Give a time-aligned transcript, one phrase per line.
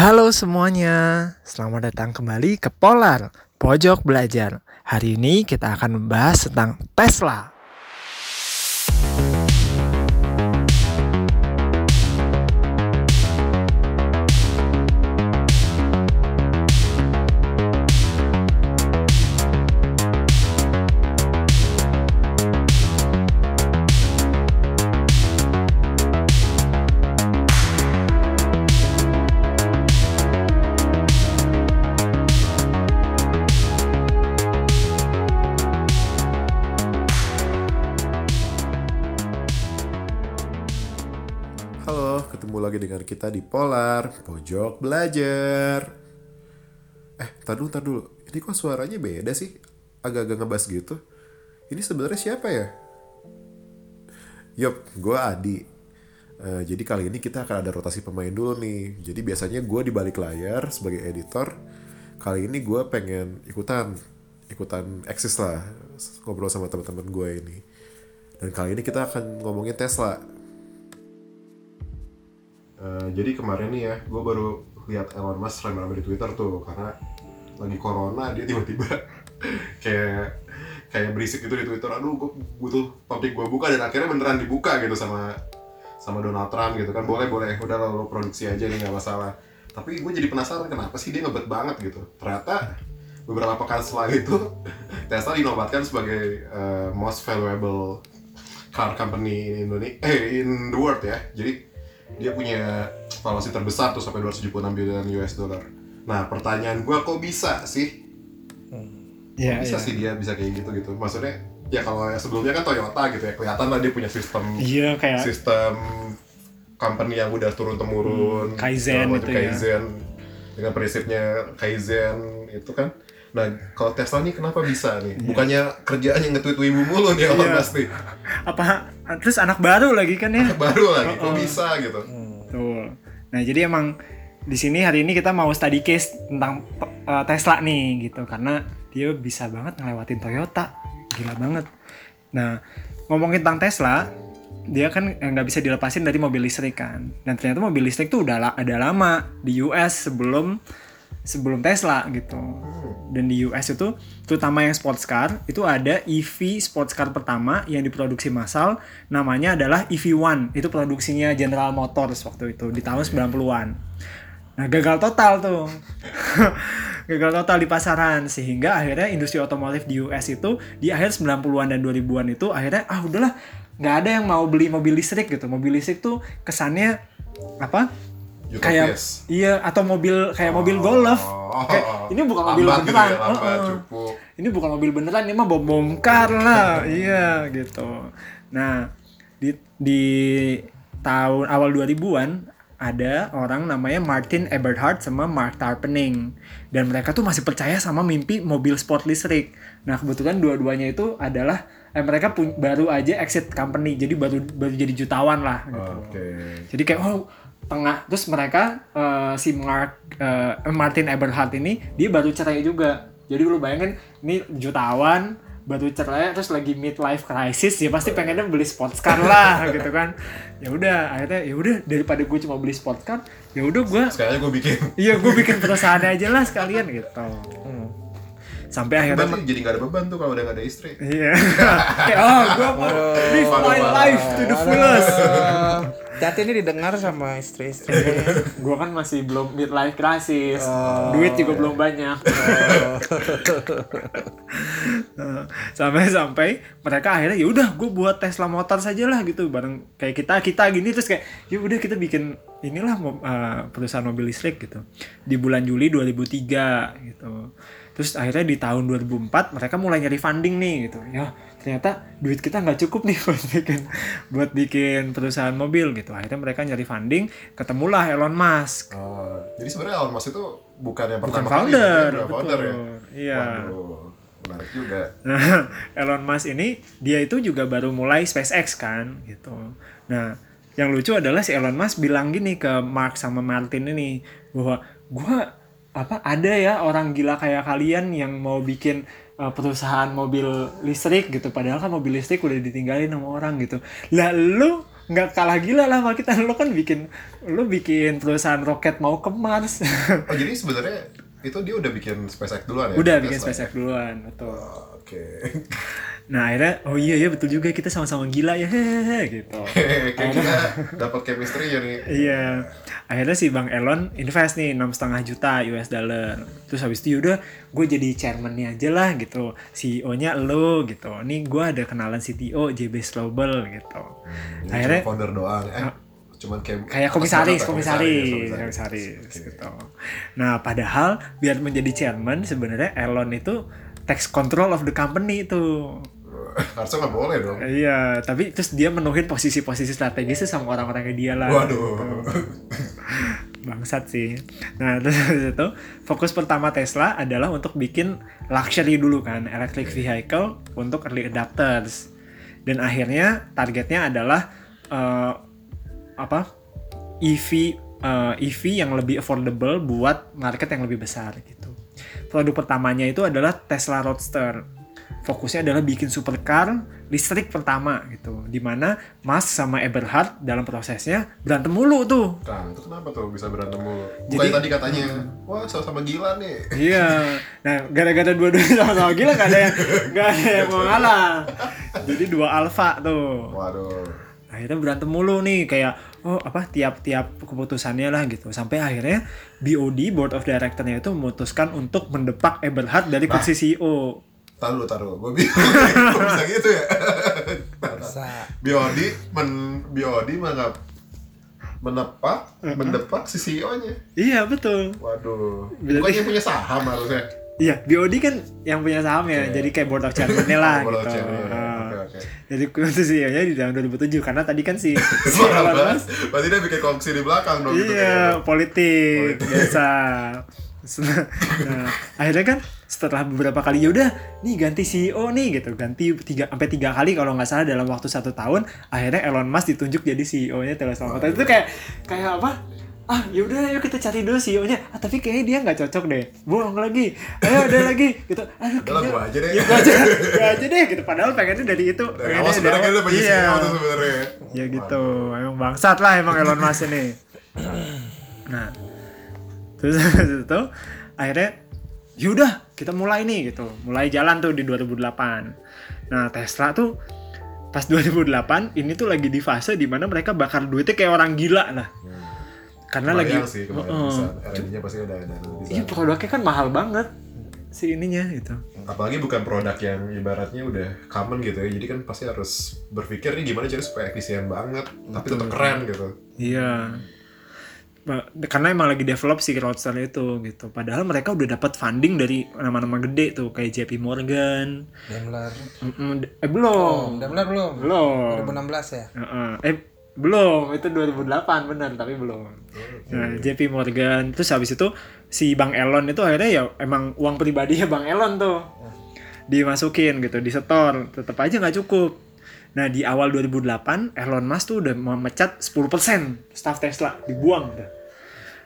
[0.00, 3.28] Halo semuanya, selamat datang kembali ke Polar
[3.60, 4.64] Pojok Belajar.
[4.88, 7.52] Hari ini kita akan membahas tentang Tesla.
[43.20, 45.84] Kita di Polar Pojok Belajar.
[47.20, 48.24] Eh, tar dulu.
[48.24, 49.60] Ini kok suaranya beda sih?
[50.00, 50.96] Agak-agak ngebas gitu.
[51.68, 52.72] Ini sebenarnya siapa ya?
[54.56, 55.60] Yup, gue Adi.
[56.40, 59.04] Eh, jadi kali ini kita akan ada rotasi pemain dulu nih.
[59.04, 61.52] Jadi biasanya gue di balik layar sebagai editor.
[62.16, 64.00] Kali ini gue pengen ikutan,
[64.48, 65.60] ikutan eksis lah,
[66.24, 67.56] ngobrol sama teman-teman gue ini.
[68.40, 70.39] Dan kali ini kita akan ngomongin Tesla.
[72.80, 76.96] Eh, jadi kemarin nih ya, gue baru lihat Elon Musk rame-rame di Twitter tuh karena
[77.60, 78.88] lagi corona dia tiba-tiba
[79.84, 80.40] kayak
[80.88, 81.92] kayak berisik gitu di Twitter.
[81.92, 85.36] Aduh, gue butuh topik gue buka dan akhirnya beneran dibuka gitu sama
[86.00, 87.04] sama Donald Trump gitu kan.
[87.04, 89.36] Boleh boleh, udah lo, produksi aja nih nggak masalah.
[89.76, 92.00] Tapi gue jadi penasaran kenapa sih dia ngebet banget gitu.
[92.16, 92.80] Ternyata
[93.28, 94.40] beberapa pekan setelah itu
[95.12, 98.00] Tesla dinobatkan sebagai eh, most valuable
[98.72, 101.20] car company in Indonesia, eh in the world ya.
[101.36, 101.69] Jadi
[102.20, 102.92] dia punya
[103.24, 105.64] valuasi terbesar tuh sampai 276 billion US dollar.
[106.04, 108.04] Nah pertanyaan gua kok bisa sih?
[109.40, 110.90] Ya, Kok bisa sih dia bisa kayak gitu gitu?
[110.92, 111.40] Maksudnya
[111.72, 115.72] ya kalau sebelumnya kan Toyota gitu ya kelihatan lah dia punya sistem Iya kayak sistem
[116.76, 119.36] company yang udah turun temurun Hmm, Kaizen gitu ya.
[119.48, 119.82] Kaizen
[120.60, 121.22] dengan prinsipnya
[121.56, 122.16] Kaizen
[122.52, 122.92] itu kan.
[123.30, 125.14] Nah kalau Tesla nih kenapa bisa nih?
[125.22, 127.54] Bukannya kerjaannya nge-tweet wibu mulu nih Elon Iya.
[127.56, 127.86] Musk nih.
[128.42, 128.64] apa
[129.18, 130.50] terus anak baru lagi kan ya?
[130.54, 131.34] Baru lagi kok Oh, oh.
[131.34, 132.00] bisa gitu.
[132.48, 132.86] Tuh.
[133.30, 133.94] Nah, jadi emang
[134.40, 136.66] di sini hari ini kita mau study case tentang
[137.04, 140.74] uh, Tesla nih gitu karena dia bisa banget ngelewatin Toyota.
[141.12, 141.64] Gila banget.
[142.30, 142.58] Nah,
[143.06, 144.10] ngomongin tentang Tesla,
[144.64, 147.10] dia kan eh, nggak bisa dilepasin dari mobil listrik kan.
[147.22, 150.58] Dan ternyata mobil listrik tuh udah ada lama di US sebelum
[151.24, 152.38] sebelum Tesla gitu.
[153.10, 157.82] Dan di US itu terutama yang sports car itu ada EV sports car pertama yang
[157.82, 158.78] diproduksi massal
[159.10, 160.54] namanya adalah EV1.
[160.54, 163.68] Itu produksinya General Motors waktu itu di tahun 90-an.
[164.60, 165.64] Nah, gagal total tuh.
[167.10, 171.82] gagal total di pasaran sehingga akhirnya industri otomotif di US itu di akhir 90-an dan
[171.82, 173.34] 2000-an itu akhirnya ah udahlah
[173.80, 175.50] nggak ada yang mau beli mobil listrik gitu.
[175.50, 177.02] Mobil listrik tuh kesannya
[177.58, 177.90] apa?
[178.58, 179.04] Kayak Utopias.
[179.30, 181.22] iya atau mobil kayak mobil golf.
[181.50, 183.10] Oh, kayak ini bukan mobil lambat gitu beneran.
[183.10, 183.68] ya, lambat, Heeh.
[183.70, 184.02] cupu.
[184.40, 186.82] ini bukan mobil beneran ini mah bom bongkar lah.
[186.88, 188.10] Iya gitu.
[188.50, 188.90] Nah
[189.38, 190.02] di di
[191.00, 192.30] tahun awal 2000-an
[192.80, 196.32] ada orang namanya Martin Eberhard sama Mark Tarpening.
[196.72, 199.52] Dan mereka tuh masih percaya sama mimpi mobil sport listrik.
[199.84, 204.00] Nah kebetulan dua-duanya itu adalah eh, mereka pun, baru aja exit company.
[204.00, 205.92] Jadi baru baru jadi jutawan lah gitu.
[206.08, 206.26] Oke.
[206.72, 207.28] jadi kayak oh
[207.66, 213.10] tengah terus mereka eh, si Mark eh, Martin Eberhard ini dia baru cerai juga.
[213.30, 218.66] Jadi lu bayangin ini jutawan baru cerai terus lagi midlife crisis ya pasti pengennya beli
[218.66, 220.18] sports car lah gitu kan.
[220.58, 223.22] Ya udah akhirnya ya udah daripada gue cuma beli sports car
[223.54, 224.76] ya udah gue Sekalian gue bikin.
[224.98, 227.06] iya gue bikin perusahaan aja lah sekalian gitu.
[228.70, 230.94] Sampai akhirnya Berarti jadi gak ada beban tuh kalau udah gak ada istri.
[230.98, 231.34] Iya.
[232.06, 232.90] Kayak oh gue mau
[233.34, 235.14] live my life to the fullest.
[236.20, 237.92] Hati ini didengar sama istri-istri.
[238.64, 240.60] gue kan masih belum midlife crisis.
[241.16, 242.20] Duit juga belum banyak.
[245.78, 246.48] Sampai sampai
[246.84, 249.48] mereka akhirnya ya udah gue buat Tesla motor saja lah gitu.
[249.48, 254.28] Bareng kayak kita kita gini terus kayak ya udah kita bikin inilah eh, perusahaan mobil
[254.28, 254.84] listrik gitu.
[255.24, 257.32] Di bulan Juli 2003 gitu.
[257.96, 261.00] Terus akhirnya di tahun 2004 mereka mulai nyari funding nih gitu.
[261.12, 263.80] Ya ternyata duit kita nggak cukup nih buat bikin
[264.32, 269.96] buat bikin perusahaan mobil gitu akhirnya mereka nyari funding ketemulah Elon Musk Oh, jadi sebenarnya
[270.00, 270.44] Elon Musk itu
[270.80, 272.72] bukan yang bukan pertama kali, founder, dia udah founder ya.
[272.72, 272.96] betul.
[273.10, 273.38] Iya.
[273.38, 274.00] Waduh,
[274.40, 275.00] menarik juga.
[275.22, 275.42] Nah,
[276.00, 276.68] Elon Musk ini
[276.98, 279.52] dia itu juga baru mulai SpaceX kan gitu.
[280.08, 280.40] Nah,
[280.74, 284.24] yang lucu adalah si Elon Musk bilang gini ke Mark sama Martin ini
[284.56, 284.80] bahwa
[285.12, 285.60] gua
[285.90, 289.04] apa ada ya orang gila kayak kalian yang mau bikin
[289.48, 290.44] perusahaan mobil
[290.84, 293.80] listrik gitu padahal kan mobil listrik udah ditinggalin sama orang gitu.
[294.12, 297.10] Lah lu nggak kalah gila lah sama kita lo kan bikin
[297.50, 299.82] lo bikin perusahaan roket mau ke Mars
[300.30, 301.10] Oh jadi sebenarnya
[301.42, 302.96] itu dia udah bikin SpaceX duluan ya?
[303.02, 303.42] udah bikin ya?
[303.42, 305.18] SpaceX duluan betul Oh, Oke.
[306.30, 309.58] nah akhirnya oh iya iya betul juga kita sama-sama gila ya hehehe gitu
[310.14, 310.54] Kayak kita
[310.94, 311.96] dapat chemistry ya nih.
[312.06, 312.42] Iya,
[313.06, 316.38] akhirnya si Bang Elon invest nih enam setengah juta US dollar.
[316.66, 321.10] Terus habis itu yaudah gue jadi chairmannya aja lah gitu, CEO-nya lo gitu.
[321.22, 324.02] Nih gue ada kenalan CTO JB Global gitu.
[324.62, 325.64] Jadi Akhirnya- cuma founder doang.
[325.66, 325.90] Eh,
[326.38, 328.50] cuman kayak Kayak komisaris, nama komisaris, komisaris.
[328.52, 329.38] komisaris Oke.
[329.50, 329.70] gitu.
[330.36, 333.66] Nah padahal biar menjadi chairman sebenarnya Elon itu
[334.04, 335.96] tax control of the company itu.
[336.56, 337.58] Harusnya nggak boleh dong.
[337.62, 341.48] Iya, tapi terus dia menuhin posisi-posisi strategisnya sama orang-orangnya dia lah.
[341.50, 341.94] Waduh.
[343.64, 344.36] bangsat sih.
[344.80, 345.16] Nah terus
[345.52, 345.66] itu
[346.04, 348.16] fokus pertama Tesla adalah untuk bikin
[348.48, 352.12] luxury dulu kan, electric vehicle untuk early adapters.
[352.64, 354.52] Dan akhirnya targetnya adalah
[354.88, 355.32] eh,
[356.16, 356.40] apa
[357.20, 357.48] EV
[358.00, 361.72] eh, EV yang lebih affordable buat market yang lebih besar gitu.
[362.30, 364.79] Produk pertamanya itu adalah Tesla Roadster.
[365.20, 366.72] Fokusnya adalah bikin supercar
[367.10, 368.46] listrik pertama gitu.
[368.46, 373.50] Di mana Musk sama Eberhard dalam prosesnya berantem mulu tuh Nah, itu kenapa tuh bisa
[373.52, 374.06] berantem mulu?
[374.26, 375.04] Jadi- Bukannya tadi katanya,
[375.44, 376.56] wah sama-sama gila nih.
[376.72, 377.06] Iya.
[377.66, 379.74] Nah, gara-gara dua-duanya sama-sama gila gak ada yang
[380.14, 381.26] gak ada yang mau ngalah.
[382.06, 383.50] Jadi dua alfa tuh.
[383.52, 384.06] Waduh.
[384.50, 385.94] Akhirnya berantem mulu nih kayak
[386.26, 388.50] oh apa tiap-tiap keputusannya lah gitu.
[388.50, 389.26] Sampai akhirnya
[389.62, 394.26] BOD Board of Director-nya itu memutuskan untuk mendepak Eberhard dari kursi E CEO.
[394.60, 395.16] Taruh, taruh.
[395.16, 395.56] Gue bingung.
[396.12, 396.84] Kok bisa gitu ya?
[398.00, 398.24] Bisa.
[398.60, 399.48] Biodi, men,
[399.90, 400.76] Biodi menganggap
[401.80, 403.92] menepak, mendepak si CEO-nya.
[404.12, 404.92] Iya, betul.
[404.96, 405.72] Waduh.
[405.74, 407.24] Berarti- Bukannya punya saham harusnya.
[407.56, 409.44] Iya, BOD kan yang punya sahamnya.
[409.46, 409.52] Oke.
[409.54, 411.12] Jadi kayak Board of Chairman-nya lah board of gitu.
[411.12, 411.44] chairman.
[411.44, 412.18] Oke, oke.
[412.48, 415.76] Jadi kursi CEO-nya di tahun 2007 karena tadi kan si, si Elon.
[415.92, 419.44] Musk Berarti dia bikin kongsi di belakang dong gitu Iya, politik, Politik.
[419.46, 419.88] biasa.
[421.60, 422.58] Nah, akhirnya kan
[422.90, 424.08] setelah beberapa kali ya udah
[424.42, 428.10] nih ganti CEO nih gitu, ganti tiga sampai tiga kali kalau nggak salah dalam waktu
[428.10, 431.38] satu tahun, akhirnya Elon Musk ditunjuk jadi CEO-nya Tesla Motors.
[431.38, 431.70] Itu kayak
[432.02, 432.66] kayak apa?
[433.06, 434.78] Ah, yaudah ayo kita cari dulu CEO-nya.
[434.90, 436.24] Ah, tapi kayaknya dia nggak cocok deh.
[436.42, 437.10] Bohong lagi.
[437.42, 438.42] Ayo ada lagi gitu.
[438.42, 439.50] Aduh, Udah kayaknya gua aja deh.
[439.50, 439.92] Ya, gua aja,
[440.30, 441.02] gua aja deh gitu.
[441.02, 442.06] Padahal pengennya dari itu.
[442.06, 443.38] Dari awal sebenarnya kan dia punya Iya.
[443.38, 444.14] CEO tuh sebenarnya.
[444.50, 445.02] Ya gitu,
[445.32, 447.02] emang bangsat lah emang Elon Musk ini.
[448.50, 448.66] Nah,
[449.78, 449.94] terus
[450.26, 450.60] itu
[451.14, 451.48] akhirnya
[452.20, 456.12] yaudah kita mulai nih gitu, mulai jalan tuh di 2008.
[456.12, 457.00] Nah Tesla tuh
[457.72, 461.72] pas 2008 ini tuh lagi di fase di mana mereka bakar duitnya kayak orang gila
[461.72, 461.88] lah.
[462.90, 467.06] Karena lagi, Kebayang sih bisa R&D-nya pasti ada dana di iya produknya kan mahal banget
[467.70, 468.58] si ininya gitu.
[468.82, 471.70] Apalagi bukan produk yang ibaratnya udah common gitu ya.
[471.70, 476.06] Jadi kan pasti harus berpikir nih gimana cara supaya efisien banget, tapi tetap keren gitu.
[476.34, 476.98] Iya.
[478.48, 480.72] Karena emang lagi develop si Roadster itu gitu.
[480.72, 484.88] Padahal mereka udah dapat funding dari nama-nama gede tuh kayak JP Morgan.
[485.06, 485.52] Daimler.
[486.40, 487.20] Eh Oh, belum.
[487.20, 487.72] Daimler belum.
[487.84, 488.44] Belum.
[488.48, 489.06] 2016 ya.
[489.12, 489.50] Heeh.
[489.62, 489.74] Eh
[490.20, 492.50] belum, itu 2008 benar, tapi belum.
[493.14, 494.34] Nah, JP Morgan.
[494.34, 494.90] Terus habis itu
[495.30, 498.58] si Bang Elon itu akhirnya ya emang uang pribadinya Bang Elon tuh.
[499.46, 501.08] Dimasukin gitu, disetor.
[501.14, 502.29] Tetap aja nggak cukup.
[502.70, 507.88] Nah, di awal 2008 Elon Musk tuh udah memecat 10% staff Tesla, dibuang udah.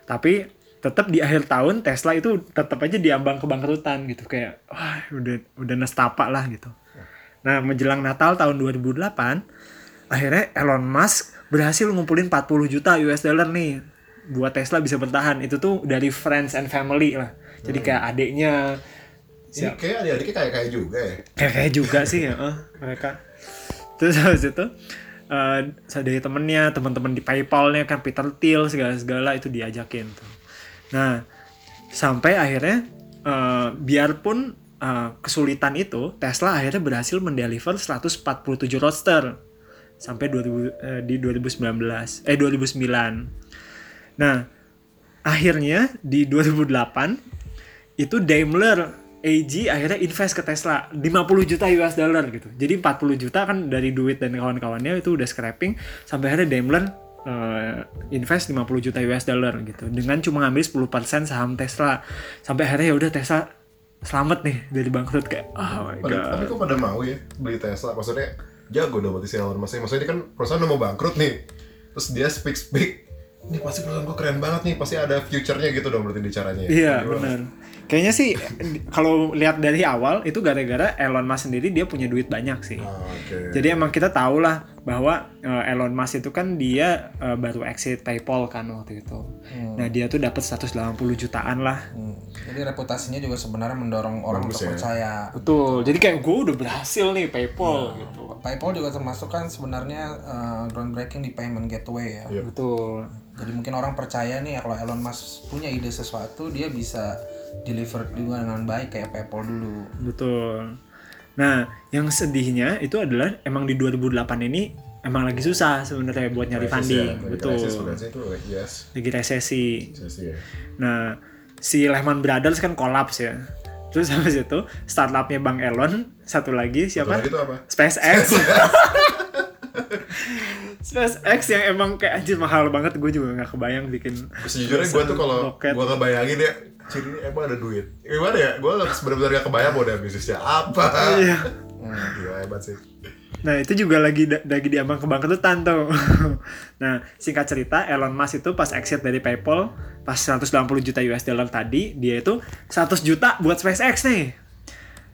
[0.04, 0.44] Tapi
[0.84, 5.76] tetap di akhir tahun Tesla itu tetap aja diambang kebangkrutan gitu kayak wah udah udah
[5.80, 6.68] nestapa lah gitu.
[7.40, 9.00] Nah, menjelang Natal tahun 2008
[10.12, 13.80] akhirnya Elon Musk berhasil ngumpulin 40 juta US dollar nih
[14.28, 15.40] buat Tesla bisa bertahan.
[15.40, 17.32] Itu tuh dari friends and family lah.
[17.64, 18.76] Jadi kayak adiknya
[19.54, 21.14] Ini kayak adik-adiknya kayak kayak juga ya.
[21.38, 23.08] kayak kayak juga sih ya eh, mereka.
[24.00, 24.64] Terus habis itu
[25.24, 25.60] eh
[26.04, 30.30] dari temennya, teman-teman di PayPal-nya kan Peter Thiel segala-segala itu diajakin tuh.
[30.92, 31.24] Nah,
[31.88, 32.84] sampai akhirnya
[33.24, 38.22] eh, biarpun eh, kesulitan itu, Tesla akhirnya berhasil mendeliver 147
[38.76, 39.40] roadster
[39.96, 44.20] sampai 2000, eh, di 2019 eh 2009.
[44.20, 44.36] Nah,
[45.24, 47.16] akhirnya di 2008
[47.96, 51.00] itu Daimler AG akhirnya invest ke Tesla 50
[51.48, 52.52] juta US dollar gitu.
[52.52, 56.84] Jadi 40 juta kan dari duit dan kawan-kawannya itu udah scrapping sampai akhirnya Daimler
[57.24, 62.04] eh, invest 50 juta US dollar gitu dengan cuma ngambil 10% saham Tesla.
[62.44, 63.48] Sampai akhirnya ya udah Tesla
[64.04, 66.32] selamat nih dari bangkrut kayak oh my Pada, god.
[66.36, 67.96] tapi kok pada mau ya beli Tesla?
[67.96, 68.28] Maksudnya
[68.68, 69.80] jago dong berarti si Elon Musk.
[69.80, 71.48] Maksudnya dia kan perusahaan udah mau bangkrut nih.
[71.96, 72.90] Terus dia speak speak
[73.44, 76.64] ini pasti perusahaan gue keren banget nih, pasti ada future-nya gitu dong berarti di caranya.
[76.64, 76.68] ya.
[76.72, 77.38] Iya benar.
[77.84, 78.30] Kayaknya sih
[78.88, 82.80] kalau lihat dari awal itu gara-gara Elon Musk sendiri dia punya duit banyak sih.
[82.80, 83.52] Ah, Oke.
[83.52, 88.00] Jadi emang kita tahu lah bahwa eh, Elon Musk itu kan dia eh, baru exit
[88.00, 89.20] PayPal kan waktu itu.
[89.76, 91.80] Nah dia tuh dapat 180 jutaan lah.
[91.92, 92.16] Hmm.
[92.48, 94.70] Jadi reputasinya juga sebenarnya mendorong orang Bagus untuk ya.
[94.76, 95.12] percaya.
[95.32, 95.74] Betul.
[95.84, 98.22] Jadi kayak gue udah berhasil nih PayPal gitu.
[98.44, 102.26] PayPal juga termasuk kan sebenarnya eh, groundbreaking di payment gateway ya.
[102.28, 102.42] Iya.
[102.48, 103.08] Betul.
[103.34, 107.18] Jadi mungkin orang percaya nih kalau Elon Musk punya ide sesuatu dia bisa
[107.62, 109.86] deliver juga dengan baik kayak PayPal dulu.
[110.02, 110.76] Betul.
[111.34, 116.66] Nah, yang sedihnya itu adalah emang di 2008 ini emang lagi susah sebenarnya buat nyari
[116.66, 117.06] Krisis funding.
[117.06, 117.54] ya, Betul.
[117.60, 117.70] sih
[118.10, 118.20] itu,
[118.50, 118.72] yes.
[118.94, 119.66] Lagi resesi.
[119.90, 120.36] Krisis ya.
[120.78, 121.18] Nah,
[121.58, 123.34] si Lehman Brothers kan kolaps ya.
[123.90, 124.58] Terus habis itu
[124.90, 127.22] startupnya Bang Elon satu lagi Satu siapa?
[127.22, 127.54] lagi itu apa?
[127.70, 128.34] SpaceX.
[130.84, 135.16] SpaceX yang emang kayak anjir mahal banget gue juga nggak kebayang bikin Sejujurnya gue tuh
[135.16, 136.52] kalau gue ngebayangin ya,
[136.88, 137.86] ciri emang ada duit.
[138.04, 138.50] Gimana ya?
[138.60, 140.86] Gue benar-benar gak kebayang ada bisnisnya apa.
[141.16, 141.38] Iya.
[141.84, 142.76] Hmm, gila hebat sih.
[143.44, 145.92] Nah itu juga lagi lagi diambang kebangkrutan tuh.
[146.82, 149.68] nah singkat cerita Elon Musk itu pas exit dari PayPal
[150.00, 150.48] pas 180
[150.80, 152.40] juta US dollar tadi dia itu
[152.72, 154.32] 100 juta buat SpaceX nih.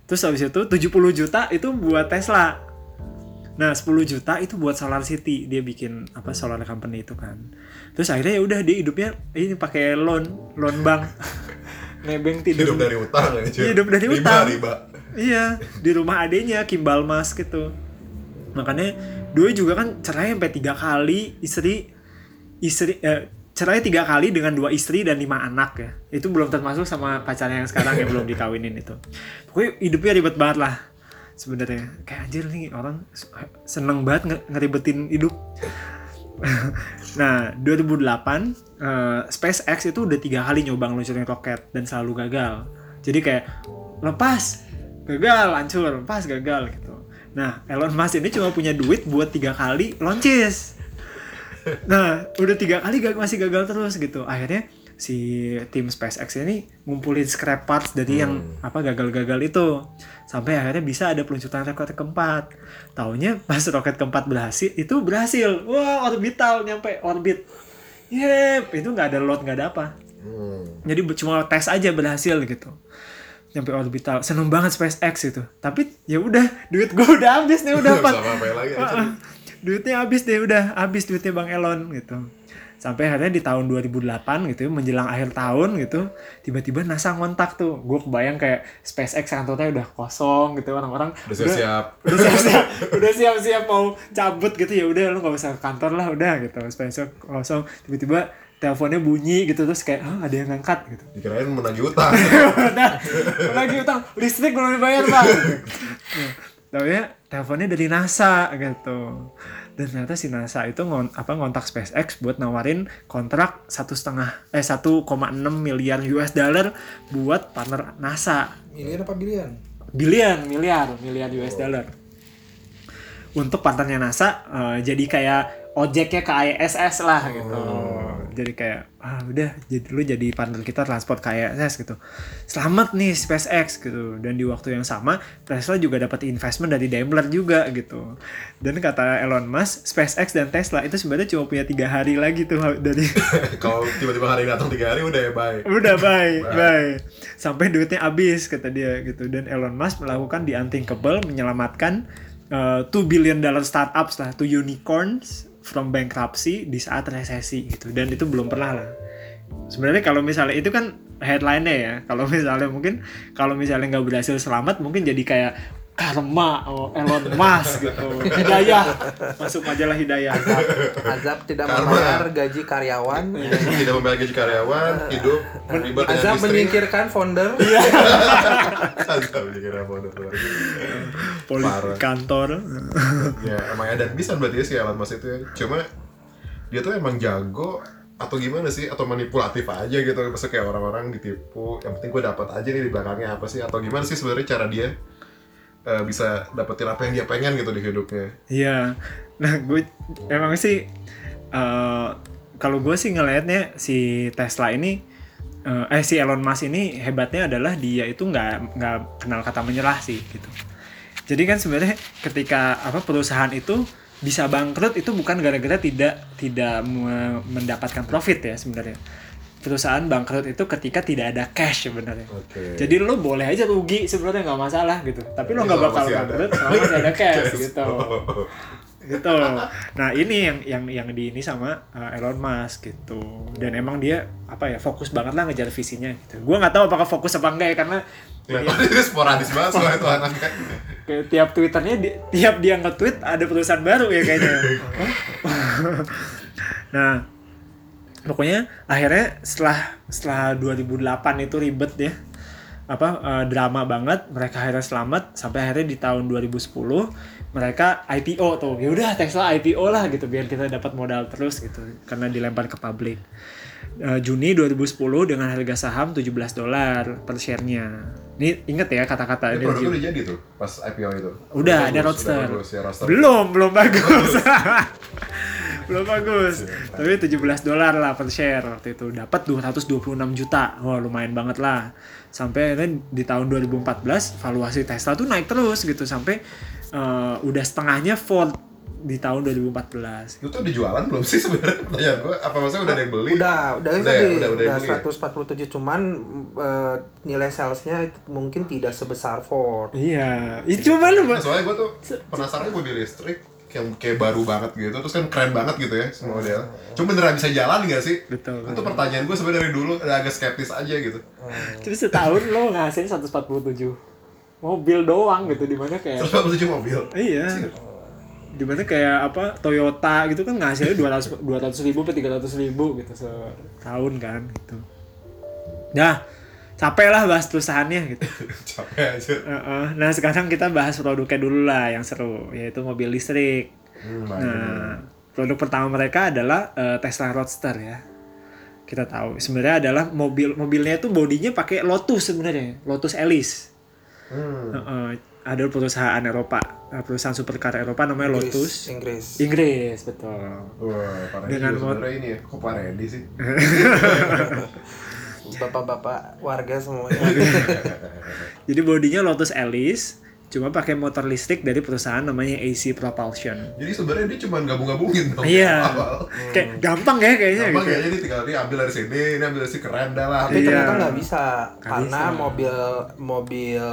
[0.06, 2.70] Terus habis itu 70 juta itu buat Tesla.
[3.58, 7.50] Nah 10 juta itu buat Solar City dia bikin apa solar company itu kan.
[7.98, 11.02] Terus akhirnya ya udah dia hidupnya ini pakai loan loan bank.
[12.00, 12.72] Nebeng tidur.
[12.72, 13.64] Hidup dari utang ya, cuy.
[13.72, 14.44] Hidup dari riba, utang.
[14.48, 14.72] Riba,
[15.10, 15.44] Iya,
[15.82, 17.74] di rumah adenya Kimbal Mas gitu.
[18.54, 18.94] Makanya
[19.34, 21.90] dua juga kan cerai sampai tiga kali istri
[22.62, 25.90] istri eh, cerai tiga kali dengan dua istri dan lima anak ya.
[26.14, 28.94] Itu belum termasuk sama pacarnya yang sekarang yang belum dikawinin itu.
[29.50, 30.74] Pokoknya hidupnya ribet banget lah
[31.34, 31.84] sebenarnya.
[32.06, 32.96] Kayak anjir nih orang
[33.66, 35.34] seneng banget nge- ngeribetin hidup.
[37.20, 42.66] nah, 2008 eh, SpaceX itu udah tiga kali nyoba ngeluncurin roket dan selalu gagal.
[43.04, 43.44] Jadi kayak
[44.00, 44.64] lepas
[45.04, 46.94] gagal hancur lepas gagal gitu.
[47.36, 50.80] Nah Elon Musk ini cuma punya duit buat tiga kali launches.
[51.84, 54.24] Nah udah tiga kali gak, masih gagal terus gitu.
[54.24, 54.66] Akhirnya
[55.00, 59.66] si tim SpaceX ini ngumpulin scrap parts dari yang apa gagal-gagal itu
[60.28, 62.44] sampai akhirnya bisa ada peluncuran roket keempat.
[62.92, 65.64] Taunya pas roket keempat berhasil itu berhasil.
[65.64, 67.48] Wah orbital nyampe orbit.
[68.10, 69.84] Yep, itu nggak ada load nggak ada apa.
[70.20, 70.82] Hmm.
[70.84, 72.70] Jadi cuma tes aja berhasil gitu.
[73.54, 74.22] Nyampe orbital.
[74.22, 75.42] Seneng banget SpaceX itu.
[75.62, 78.10] Tapi ya udah, duit gue udah habis nih udah apa
[79.60, 82.16] duitnya habis deh udah, habis duitnya Bang Elon gitu.
[82.80, 86.08] Sampai akhirnya di tahun 2008 gitu menjelang akhir tahun gitu,
[86.40, 87.76] tiba-tiba NASA ngontak tuh.
[87.84, 91.84] Gue kebayang kayak SpaceX kantornya udah kosong gitu orang-orang Udah siap-siap.
[92.08, 92.64] udah siap-siap
[92.96, 94.72] udah siap-siap mau cabut gitu.
[94.72, 96.58] Ya udah lu nggak usah ke kantor lah udah gitu.
[96.72, 100.78] SpaceX kosong tiba-tiba teleponnya bunyi gitu terus kayak ah ada yang ngangkat?
[100.88, 101.04] gitu.
[101.20, 102.12] Dikirain menagih utang.
[102.72, 102.92] udah
[103.52, 104.00] lagi utang.
[104.16, 105.24] Listrik belum dibayar pak
[106.70, 109.34] Nah, ya teleponnya dari NASA gitu
[109.80, 114.60] dan ternyata si NASA itu ngon, apa ngontak SpaceX buat nawarin kontrak satu setengah eh
[114.60, 115.08] 1,6
[115.56, 116.76] miliar US dollar
[117.08, 119.56] buat partner NASA Miliar apa bilion?
[119.96, 121.88] bilion miliar miliar US dollar
[123.32, 125.42] untuk partnernya NASA eh, jadi kayak
[125.74, 127.62] ojeknya ke ISS lah gitu.
[128.30, 131.94] Jadi kayak ah udah jadi lu jadi partner kita transport ke ISS gitu.
[132.46, 134.18] Selamat nih SpaceX gitu.
[134.22, 138.18] Dan di waktu yang sama Tesla juga dapat investment dari Daimler juga gitu.
[138.62, 142.62] Dan kata Elon Musk SpaceX dan Tesla itu sebenarnya cuma punya tiga hari lagi tuh
[142.78, 143.06] dari
[143.62, 145.58] Kalau tiba-tiba hari datang tiga hari udah ya bye.
[145.66, 146.90] udah bye bye.
[147.34, 149.26] sampai duitnya habis kata dia gitu.
[149.26, 152.06] Dan Elon Musk melakukan the unthinkable menyelamatkan
[152.54, 157.94] uh, 2 billion dollar startups lah to unicorns from bankruptcy di saat resesi gitu.
[157.94, 158.90] Dan itu belum pernah lah.
[159.70, 161.94] Sebenarnya kalau misalnya itu kan headline-nya ya.
[162.10, 163.06] Kalau misalnya mungkin
[163.38, 165.52] kalau misalnya nggak berhasil selamat mungkin jadi kayak
[166.00, 168.84] karma oh, Elon Musk gitu hidayah
[169.36, 170.32] masuk majalah hidayah
[171.04, 171.84] Azab tidak Karma.
[171.92, 173.24] membayar gaji karyawan.
[173.80, 176.44] Tidak membayar gaji karyawan, hidup ribet dengan Azab istri.
[176.48, 177.50] menyingkirkan founder.
[179.10, 180.12] Azab menyingkirkan founder.
[181.44, 181.96] politik Parah.
[181.98, 182.48] kantor
[183.42, 185.38] ya emang ada bisa berarti ya si Elon Musk itu ya.
[185.52, 185.82] Cuma
[186.70, 187.82] dia tuh emang jago
[188.20, 192.46] atau gimana sih atau manipulatif aja gitu maksudnya kayak orang-orang ditipu yang penting gue dapat
[192.52, 194.92] aja nih di belakangnya apa sih atau gimana sih sebenarnya cara dia
[195.86, 198.26] eh, bisa dapetin apa yang dia pengen gitu di hidupnya.
[198.50, 198.76] Iya,
[199.40, 199.86] nah gue
[200.28, 200.84] emang sih
[201.50, 202.08] eh,
[202.60, 205.00] kalau gue sih ngelihatnya si Tesla ini
[205.64, 209.98] eh, eh si Elon Musk ini hebatnya adalah dia itu nggak nggak kenal kata menyerah
[210.00, 210.50] sih gitu.
[211.30, 211.94] Jadi kan sebenarnya
[212.26, 213.86] ketika apa perusahaan itu
[214.20, 219.00] bisa bangkrut itu bukan gara-gara tidak tidak me- mendapatkan profit ya sebenarnya
[219.60, 222.24] perusahaan bangkrut itu ketika tidak ada cash sebenarnya.
[222.26, 222.74] Oke.
[222.74, 225.20] jadi lo boleh aja rugi sebenarnya nggak masalah gitu.
[225.22, 227.60] Tapi lo Tapi nggak bakal bangkrut selama masih ada cash Yes.
[227.62, 227.86] gitu.
[229.02, 229.32] gitu.
[229.94, 233.20] Nah ini yang yang yang di ini sama uh, Elon Musk gitu.
[233.52, 236.40] Dan emang dia apa ya fokus banget lah ngejar visinya gitu.
[236.40, 237.98] Gue nggak tahu apakah fokus apa enggak ya karena
[238.42, 240.48] Kelihatan dia sporadis banget soalnya itu anaknya.
[241.04, 244.52] kayak tiap twitternya di- tiap dia nge-tweet ada perusahaan baru ya kayaknya.
[246.90, 247.22] Nah
[248.26, 249.78] pokoknya akhirnya setelah
[250.10, 252.12] setelah 2008 itu ribet ya
[252.90, 256.74] apa eh, drama banget mereka akhirnya selamat sampai akhirnya di tahun 2010
[257.54, 261.80] mereka IPO tuh ya udah Tesla IPO lah gitu biar kita dapat modal terus gitu
[262.06, 263.18] karena dilempar ke publik
[264.00, 264.96] Eh, Juni 2010
[265.28, 268.00] dengan harga saham 17 dolar per share-nya
[268.40, 271.30] ini inget ya kata-kata Ini ini produknya udah jadi tuh pas IPO itu.
[271.52, 272.32] Udah ada bagus, Roadster.
[272.40, 273.06] Udah bagus, ya, Roadster.
[273.12, 274.30] Belum, belum bagus.
[275.90, 276.62] belum bagus.
[276.94, 279.10] Tapi 17 dolar lah per share waktu itu.
[279.10, 279.98] Dapat 226
[280.32, 280.78] juta.
[280.80, 281.90] Wah, lumayan banget lah.
[282.30, 282.78] Sampai
[283.10, 284.06] di tahun 2014
[284.38, 286.38] valuasi Tesla tuh naik terus gitu sampai
[286.90, 288.54] eh, udah setengahnya Ford
[289.00, 290.44] di tahun 2014.
[290.44, 291.88] Itu tuh dijualan belum sih sebenarnya?
[291.88, 293.30] Pertanyaan gue, apa maksudnya udah ada yang beli?
[293.32, 295.64] Udah, udah, Udah udah, ya, udah- udah udah, yang beli ya?
[295.64, 296.00] 147 cuman
[296.52, 297.96] eh, nilai salesnya
[298.28, 299.90] mungkin tidak sebesar Ford.
[299.96, 301.90] Iya, itu coba lu soalnya gue tuh
[302.28, 303.40] penasaran mobil listrik
[303.70, 306.66] yang kayak baru banget gitu, terus kan keren banget gitu ya semua model.
[306.98, 308.26] Cuma beneran bisa jalan gak sih?
[308.26, 308.66] Betul.
[308.66, 311.22] Itu pertanyaan gue sebenarnya dari dulu ada agak skeptis aja gitu.
[311.80, 313.30] Terus setahun lo ngasihin 147
[314.60, 316.98] mobil doang gitu di mana kayak 147 mobil.
[317.14, 317.46] Iya.
[318.50, 323.12] Di mana kayak apa Toyota gitu kan ngasilnya 200 200 ribu sampai 300 ribu gitu
[323.14, 324.76] setahun kan gitu.
[325.90, 326.22] Nah,
[326.80, 328.24] capek lah bahas perusahaannya gitu.
[328.72, 329.34] Capek aja.
[329.36, 329.84] Heeh.
[329.94, 333.68] Nah sekarang kita bahas produknya dulu lah yang seru yaitu mobil listrik.
[334.00, 334.96] Hmm, Nah
[335.30, 337.98] produk pertama mereka adalah eh, Tesla Roadster ya.
[338.82, 343.68] Kita tahu sebenarnya adalah mobil mobilnya itu bodinya pakai Lotus sebenarnya Lotus Elise.
[344.32, 344.72] Hmm.
[344.72, 345.08] Heeh.
[345.40, 348.72] ada perusahaan Eropa eh, perusahaan supercar Eropa namanya Inggris, Lotus.
[348.88, 349.24] Inggris.
[349.38, 350.36] Inggris betul.
[350.78, 352.38] Wah, Dengan mod- sebenarnya ini ya.
[352.40, 353.22] Kok Pak Randy sih?
[355.52, 357.18] Bapak-bapak warga semuanya.
[358.68, 363.70] Jadi bodinya Lotus Elise cuma pakai motor listrik dari perusahaan namanya AC Propulsion.
[363.76, 365.46] Jadi sebenarnya dia cuma gabung-gabungin dong.
[365.46, 365.78] Iya.
[365.88, 366.14] Awal.
[366.54, 367.94] Kayak gampang ya kayaknya Gampang gitu.
[367.94, 370.42] ya, jadi tinggal dia ambil dari sini, ini ambil dari sini keren dah lah.
[370.44, 370.66] Tapi Iya.
[370.66, 372.34] ternyata nggak bisa Nggak karena bisa.
[372.34, 372.74] mobil
[373.16, 373.86] mobil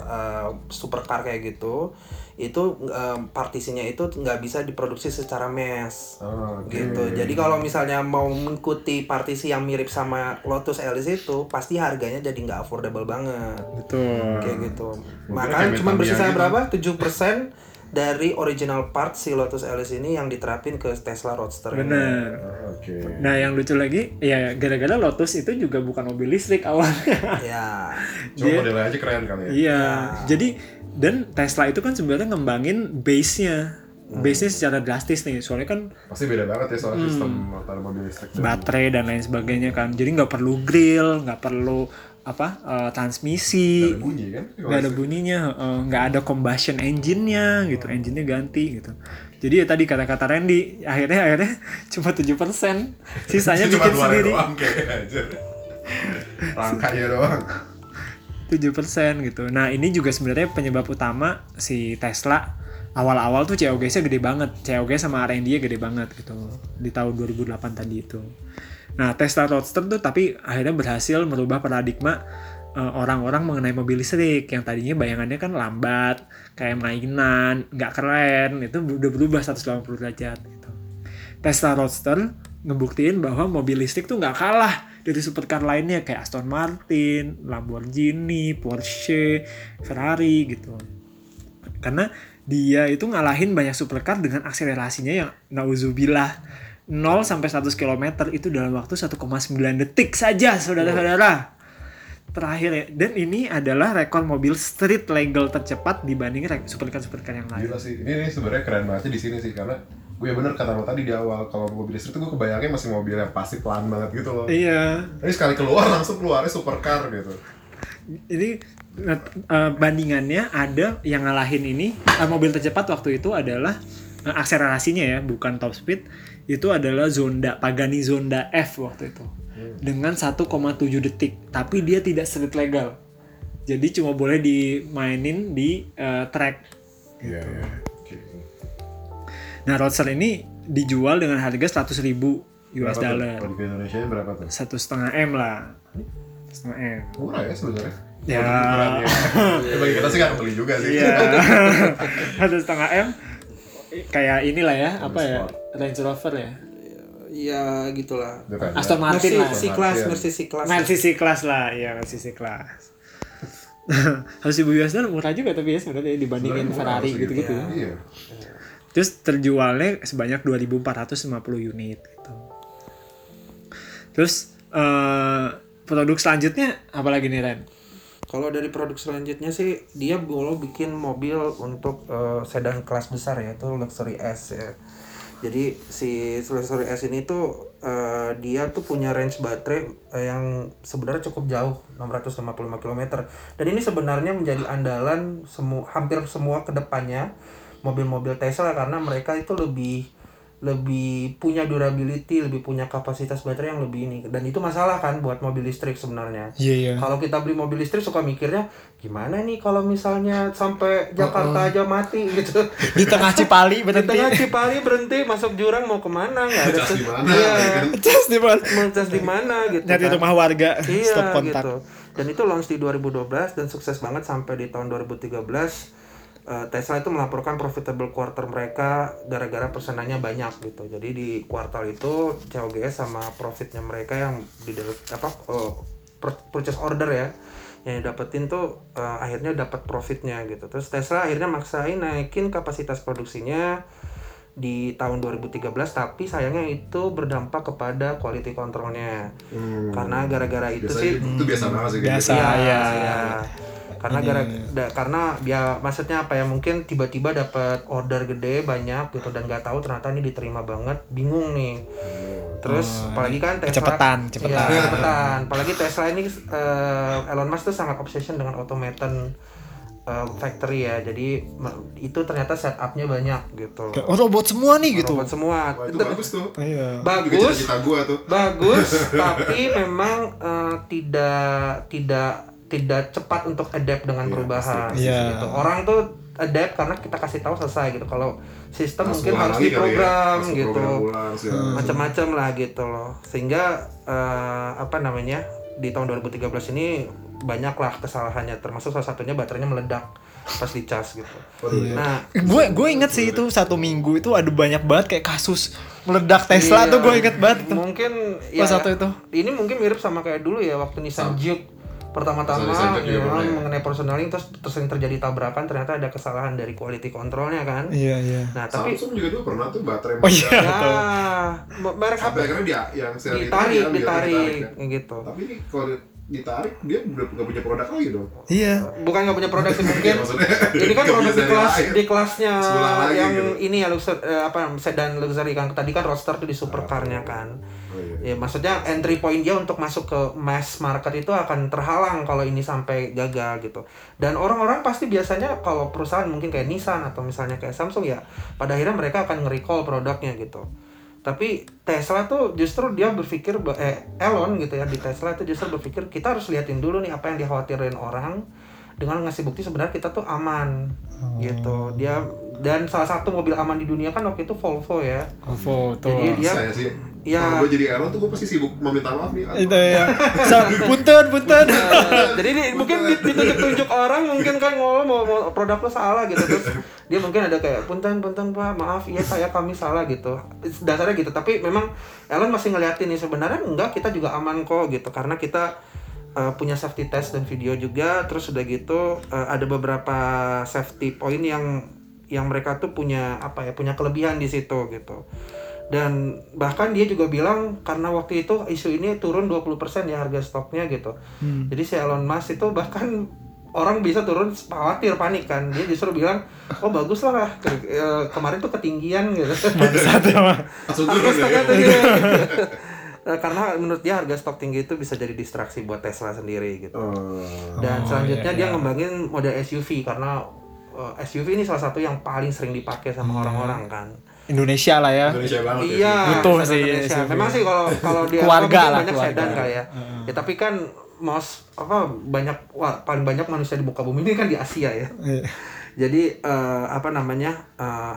[0.00, 1.92] eh, supercar kayak gitu
[2.40, 6.72] itu eh, partisinya itu nggak bisa diproduksi secara mass Oh, oke.
[6.72, 7.12] gitu.
[7.12, 12.36] Jadi kalau misalnya mau mengikuti partisi yang mirip sama Lotus Elise itu pasti harganya jadi
[12.38, 14.40] nggak affordable banget Betul.
[14.40, 14.88] kayak gitu.
[15.28, 16.34] Mungkin Makanya cuma bersisa gitu.
[16.34, 16.58] berapa?
[16.66, 21.74] 7% dari original part si Lotus Elise ini yang diterapin ke Tesla Roadster.
[21.74, 21.82] ini.
[21.82, 22.38] Bener.
[22.38, 22.94] Oh, Oke.
[23.18, 27.18] Nah yang lucu lagi, ya gara-gara Lotus itu juga bukan mobil listrik awalnya.
[27.42, 27.90] Ya.
[28.32, 29.50] Cuma modelnya aja keren kali ya.
[29.50, 29.82] Iya.
[30.24, 30.48] Jadi
[30.96, 33.78] dan Tesla itu kan sebenarnya ngembangin base-nya.
[34.10, 35.38] Base-nya secara drastis nih.
[35.38, 37.06] Soalnya kan Pasti beda banget ya soal Hmm.
[37.06, 39.94] sistem antara mobil listrik dan baterai dan lain sebagainya kan.
[39.94, 41.86] Jadi nggak perlu grill, nggak perlu
[42.20, 44.44] apa eh, transmisi, ada bunyi kan?
[44.52, 45.38] nggak ada bunyinya,
[45.88, 48.92] nggak ada combustion engine-nya gitu, engine-nya ganti gitu.
[49.40, 51.50] Jadi ya tadi kata-kata Randy, akhirnya akhirnya
[51.94, 52.28] cuma 7%,
[53.30, 54.30] sisanya Cuma bikin sendiri.
[54.34, 54.86] doang kayak.
[56.52, 57.40] Rangkanya doang.
[58.50, 59.46] 7% gitu.
[59.46, 62.58] Nah, ini juga sebenarnya penyebab utama si Tesla
[62.98, 64.50] awal-awal tuh COGS-nya gede banget.
[64.66, 66.34] COGS sama R&D-nya gede banget gitu
[66.74, 68.20] di tahun 2008 tadi itu.
[68.98, 72.26] Nah, Tesla Roadster tuh tapi akhirnya berhasil merubah paradigma
[72.74, 76.26] eh, orang-orang mengenai mobil listrik yang tadinya bayangannya kan lambat,
[76.58, 80.70] kayak mainan, nggak keren, itu udah berubah 180 derajat gitu.
[81.40, 82.34] Tesla Roadster
[82.66, 89.44] ngebuktiin bahwa mobil listrik tuh nggak kalah dari supercar lainnya kayak Aston Martin, Lamborghini, Porsche,
[89.80, 90.76] Ferrari gitu.
[91.80, 92.08] Karena
[92.44, 96.42] dia itu ngalahin banyak supercar dengan akselerasinya yang nauzubillah
[96.90, 99.14] 0 sampai 100 km itu dalam waktu 1,9
[99.78, 101.54] detik saja saudara-saudara.
[102.30, 107.66] Terakhir ya, dan ini adalah rekor mobil street legal tercepat dibanding supercar-supercar yang lain.
[107.66, 107.98] Gila sih.
[107.98, 109.74] Ini, ini sebenarnya keren banget di sini sih karena
[110.20, 112.92] gue ya bener kata lo tadi di awal kalau mobil listrik tuh gue kebayangnya masih
[112.92, 114.44] mobil yang pasti pelan banget gitu loh.
[114.44, 117.32] Iya, Tapi sekali keluar langsung keluarnya supercar gitu.
[118.28, 118.60] ini
[119.00, 123.80] eh, bandingannya ada yang ngalahin ini eh, mobil tercepat waktu itu adalah
[124.22, 126.04] eh, akselerasinya ya bukan top speed
[126.44, 129.24] itu adalah Zonda Pagani Zonda F waktu itu
[129.80, 130.36] dengan 1,7
[131.00, 132.98] detik tapi dia tidak street legal
[133.64, 136.76] jadi cuma boleh dimainin di eh, track
[137.20, 137.64] Iya, iya.
[137.68, 137.89] Oke.
[139.70, 142.42] Nah, Roadster ini dijual dengan harga 100.000 ribu
[142.74, 143.38] US dollar.
[143.38, 144.50] Kalau di Indonesia berapa tuh?
[144.50, 145.78] Satu setengah M lah.
[146.50, 147.00] Setengah M.
[147.14, 147.94] Murah ya sebenarnya.
[148.26, 148.42] Ya.
[148.42, 149.06] Ukurannya.
[149.62, 150.90] Ya, bagi kita sih nggak beli juga sih.
[150.98, 151.14] Iya.
[152.42, 153.08] Satu setengah M.
[154.10, 155.38] Kayak inilah ya, apa ya?
[155.78, 156.50] Range Rover ya.
[157.30, 157.62] ya
[157.94, 159.02] gitulah Itu Aston ya.
[159.06, 159.50] Martin lah.
[159.54, 159.70] Class
[160.02, 160.10] Martin.
[160.10, 162.90] Mercy class Mercy C class lah, iya Mercy C class.
[164.42, 167.54] Harus ribu US dollar murah juga tapi ya sebenarnya dibandingin Ferrari gitu-gitu.
[167.54, 167.66] ya.
[167.70, 167.94] Iya.
[168.90, 172.32] Terus terjualnya sebanyak 2.450 unit gitu.
[174.14, 175.48] Terus eh,
[175.86, 177.60] produk selanjutnya apa lagi nih Ren?
[178.30, 183.54] Kalau dari produk selanjutnya sih dia mau bikin mobil untuk eh, sedan kelas besar ya
[183.54, 184.74] itu luxury S ya.
[185.40, 189.86] Jadi si luxury S ini tuh eh, dia tuh punya range baterai
[190.18, 193.02] yang sebenarnya cukup jauh 655 km
[193.54, 197.34] dan ini sebenarnya menjadi andalan semua hampir semua ke depannya
[197.82, 200.06] mobil-mobil Tesla karena mereka itu lebih
[200.60, 205.40] lebih punya durability, lebih punya kapasitas baterai yang lebih ini dan itu masalah kan buat
[205.40, 206.52] mobil listrik sebenarnya.
[206.54, 206.92] Iya iya.
[206.94, 212.28] Kalau kita beli mobil listrik suka mikirnya gimana nih kalau misalnya sampai Jakarta aja mati
[212.36, 212.60] gitu.
[212.92, 214.12] Di tengah Cipali Di berhenti.
[214.12, 217.68] tengah Cipali berhenti masuk jurang mau ke mana nggak ada Cas di mana, Iya, ya
[217.72, 217.84] kan?
[217.96, 218.60] Terus di mana?
[218.60, 219.84] mau cas di mana gitu.
[219.88, 220.12] Nyari kan.
[220.12, 221.64] rumah warga, Iya stop kontak.
[221.64, 221.74] gitu.
[222.10, 225.40] Dan itu launch di 2012 dan sukses banget sampai di tahun 2013.
[226.42, 228.90] Eh, Tesla itu melaporkan profitable quarter mereka
[229.24, 230.88] gara-gara pesanannya banyak gitu.
[230.88, 232.12] Jadi di kuartal itu
[232.44, 234.72] COGS sama profitnya mereka yang di
[235.08, 235.28] apa
[236.16, 237.28] per- purchase order ya
[237.80, 240.66] yang didapetin tuh eh, akhirnya dapat profitnya gitu.
[240.66, 243.84] Terus Tesla akhirnya maksain naikin kapasitas produksinya
[244.50, 249.88] di tahun 2013 tapi sayangnya itu berdampak kepada quality controlnya Hmm.
[249.90, 252.32] karena gara-gara itu Biasa sih itu biasa banget sih Biasa.
[252.32, 252.44] gitu.
[252.58, 253.20] Iya, ya.
[254.00, 254.02] Iya.
[254.08, 259.28] Karena gara da- karena dia maksudnya apa ya mungkin tiba-tiba dapat order gede banyak gitu
[259.28, 261.84] dan nggak tahu ternyata ini diterima banget bingung nih.
[262.60, 264.68] Terus apalagi kan Tesla Kecepatan, cepetan.
[264.68, 265.38] Iya, cepetan.
[265.48, 269.32] Apalagi Tesla ini eh, Elon Musk tuh sangat obsession dengan automaton
[270.04, 271.00] eh, factory ya.
[271.00, 271.40] Jadi
[271.96, 273.92] itu ternyata setupnya banyak gitu.
[274.04, 275.16] Oh, robot semua nih gitu.
[275.16, 275.72] Robot semua.
[275.72, 276.52] Wah, itu bagus tuh.
[276.56, 277.00] Iya.
[277.00, 277.56] Bagus.
[277.56, 278.18] cita-cita gua tuh.
[278.28, 278.88] bagus
[279.24, 285.02] tapi memang eh, tidak tidak tidak cepat untuk adapt dengan Iya, perubahan pasti.
[285.02, 285.20] Iya.
[285.28, 285.46] gitu.
[285.50, 286.00] orang tuh
[286.32, 288.38] adapt karena kita kasih tahu selesai gitu kalau
[288.70, 289.64] sistem Langsung mungkin harus ya.
[289.66, 291.30] diprogram Langsung gitu program
[291.74, 293.62] macam-macam lah gitu loh sehingga
[294.04, 295.44] eh, apa namanya
[295.76, 296.86] di tahun 2013 ini
[297.40, 300.04] banyaklah kesalahannya termasuk salah satunya baterainya meledak
[300.40, 304.80] pas dicas gitu Waduh, nah Gue gue inget sih itu satu minggu itu ada banyak
[304.82, 306.90] banget kayak kasus meledak Tesla Iya.
[306.90, 307.76] tuh gue inget banget tuh.
[307.76, 308.12] mungkin
[308.48, 309.08] ya Pas satu itu.
[309.34, 311.64] ini mungkin mirip sama kayak dulu ya waktu Nissan Juke
[312.10, 313.50] pertama-tama juga ya, ya.
[313.52, 318.16] mengenai personaling terus terus yang terjadi tabrakan ternyata ada kesalahan dari quality controlnya kan Iya
[318.18, 318.42] iya.
[318.50, 320.48] nah tapi Samsung juga dulu pernah tuh baterai Oh iya.
[320.50, 320.74] ya
[321.76, 324.68] m- merek apa akhirnya dia yang seri ditarik dia ditarik ya.
[324.72, 325.86] kayak gitu Tapi ini kalau
[326.26, 328.26] ditarik dia udah nggak punya produk lagi dong.
[328.46, 328.74] Iya.
[329.02, 331.90] bukan nggak punya produk sih mungkin Maksudnya ini kan produk di kelas lain.
[331.90, 333.50] di kelasnya Sebelah lagi yang gitu.
[333.60, 337.48] ini ya luxury eh, apa sedan luxury kan tadi kan roadster tuh di supercarnya kan
[337.50, 337.89] Oh, iya.
[338.20, 342.60] Ya maksudnya entry point dia untuk masuk ke mass market itu akan terhalang kalau ini
[342.60, 343.80] sampai gagal gitu.
[344.20, 348.20] Dan orang-orang pasti biasanya kalau perusahaan mungkin kayak Nissan atau misalnya kayak Samsung ya
[348.60, 350.68] pada akhirnya mereka akan nge-recall produknya gitu.
[351.24, 356.12] Tapi Tesla tuh justru dia berpikir eh Elon gitu ya di Tesla itu justru berpikir
[356.12, 358.44] kita harus liatin dulu nih apa yang dikhawatirin orang
[359.00, 360.92] dengan ngasih bukti sebenarnya kita tuh aman
[361.40, 361.96] gitu.
[361.96, 362.20] Dia
[362.60, 365.24] dan salah satu mobil aman di dunia kan waktu itu Volvo ya.
[365.40, 366.12] Volvo tuh.
[366.12, 367.36] Jadi dia saya sih Ya.
[367.36, 370.08] kalau gue jadi Elon tuh gue pasti sibuk meminta maaf nih itu ya.
[370.88, 371.66] Punten punten.
[372.40, 376.40] Jadi di, mungkin di- ditunjuk-tunjuk orang mungkin kan mau, mau, mau produk lo salah gitu.
[376.40, 376.72] Terus
[377.12, 380.40] dia mungkin ada kayak punten punten pak maaf iya saya kami salah gitu.
[380.64, 381.28] Dasarnya gitu.
[381.28, 381.92] Tapi memang
[382.32, 385.12] Elon masih ngeliatin nih sebenarnya enggak kita juga aman kok gitu.
[385.12, 385.76] Karena kita
[386.32, 388.24] eh, punya safety test dan video juga.
[388.32, 390.18] Terus udah gitu eh, ada beberapa
[390.64, 391.84] safety point yang
[392.30, 395.26] yang mereka tuh punya apa ya punya kelebihan di situ gitu
[395.90, 396.12] dan
[396.54, 399.74] bahkan dia juga bilang karena waktu itu isu ini turun 20%
[400.06, 401.12] ya harga stoknya gitu.
[401.66, 403.26] Jadi si Elon Musk itu bahkan
[403.70, 405.66] orang bisa turun khawatir panik kan.
[405.68, 406.42] Dia justru bilang,
[406.78, 407.46] "Oh, bagus lah.
[407.56, 411.60] Ke- eh, kemarin tuh ketinggian gitu." Langsung harga stoknya ya.
[411.62, 411.98] tuh dia.
[413.20, 416.96] Nah, karena menurut dia harga stok tinggi itu bisa jadi distraksi buat Tesla sendiri gitu.
[416.96, 417.44] Oh.
[417.78, 418.72] Dan Oh, selanjutnya iya, dia iya.
[418.72, 420.40] ngembangin model SUV karena
[421.14, 424.06] eh, SUV ini salah satu yang paling sering dipakai sama orang-orang kan.
[424.46, 425.28] Indonesia lah ya.
[425.30, 425.94] Indonesia banget ya.
[425.94, 427.18] Iya, Butuh sih, Indonesia.
[427.22, 427.28] SUV.
[427.30, 429.30] Memang sih kalau kalau di Keluarga lah, banyak keluarga.
[429.32, 429.84] sedan kali ya.
[430.26, 430.74] Ya tapi kan
[431.20, 435.08] most apa banyak wah paling banyak manusia di muka bumi ini kan di Asia ya.
[435.20, 435.44] Iya.
[435.96, 438.16] Jadi eh, apa namanya eh,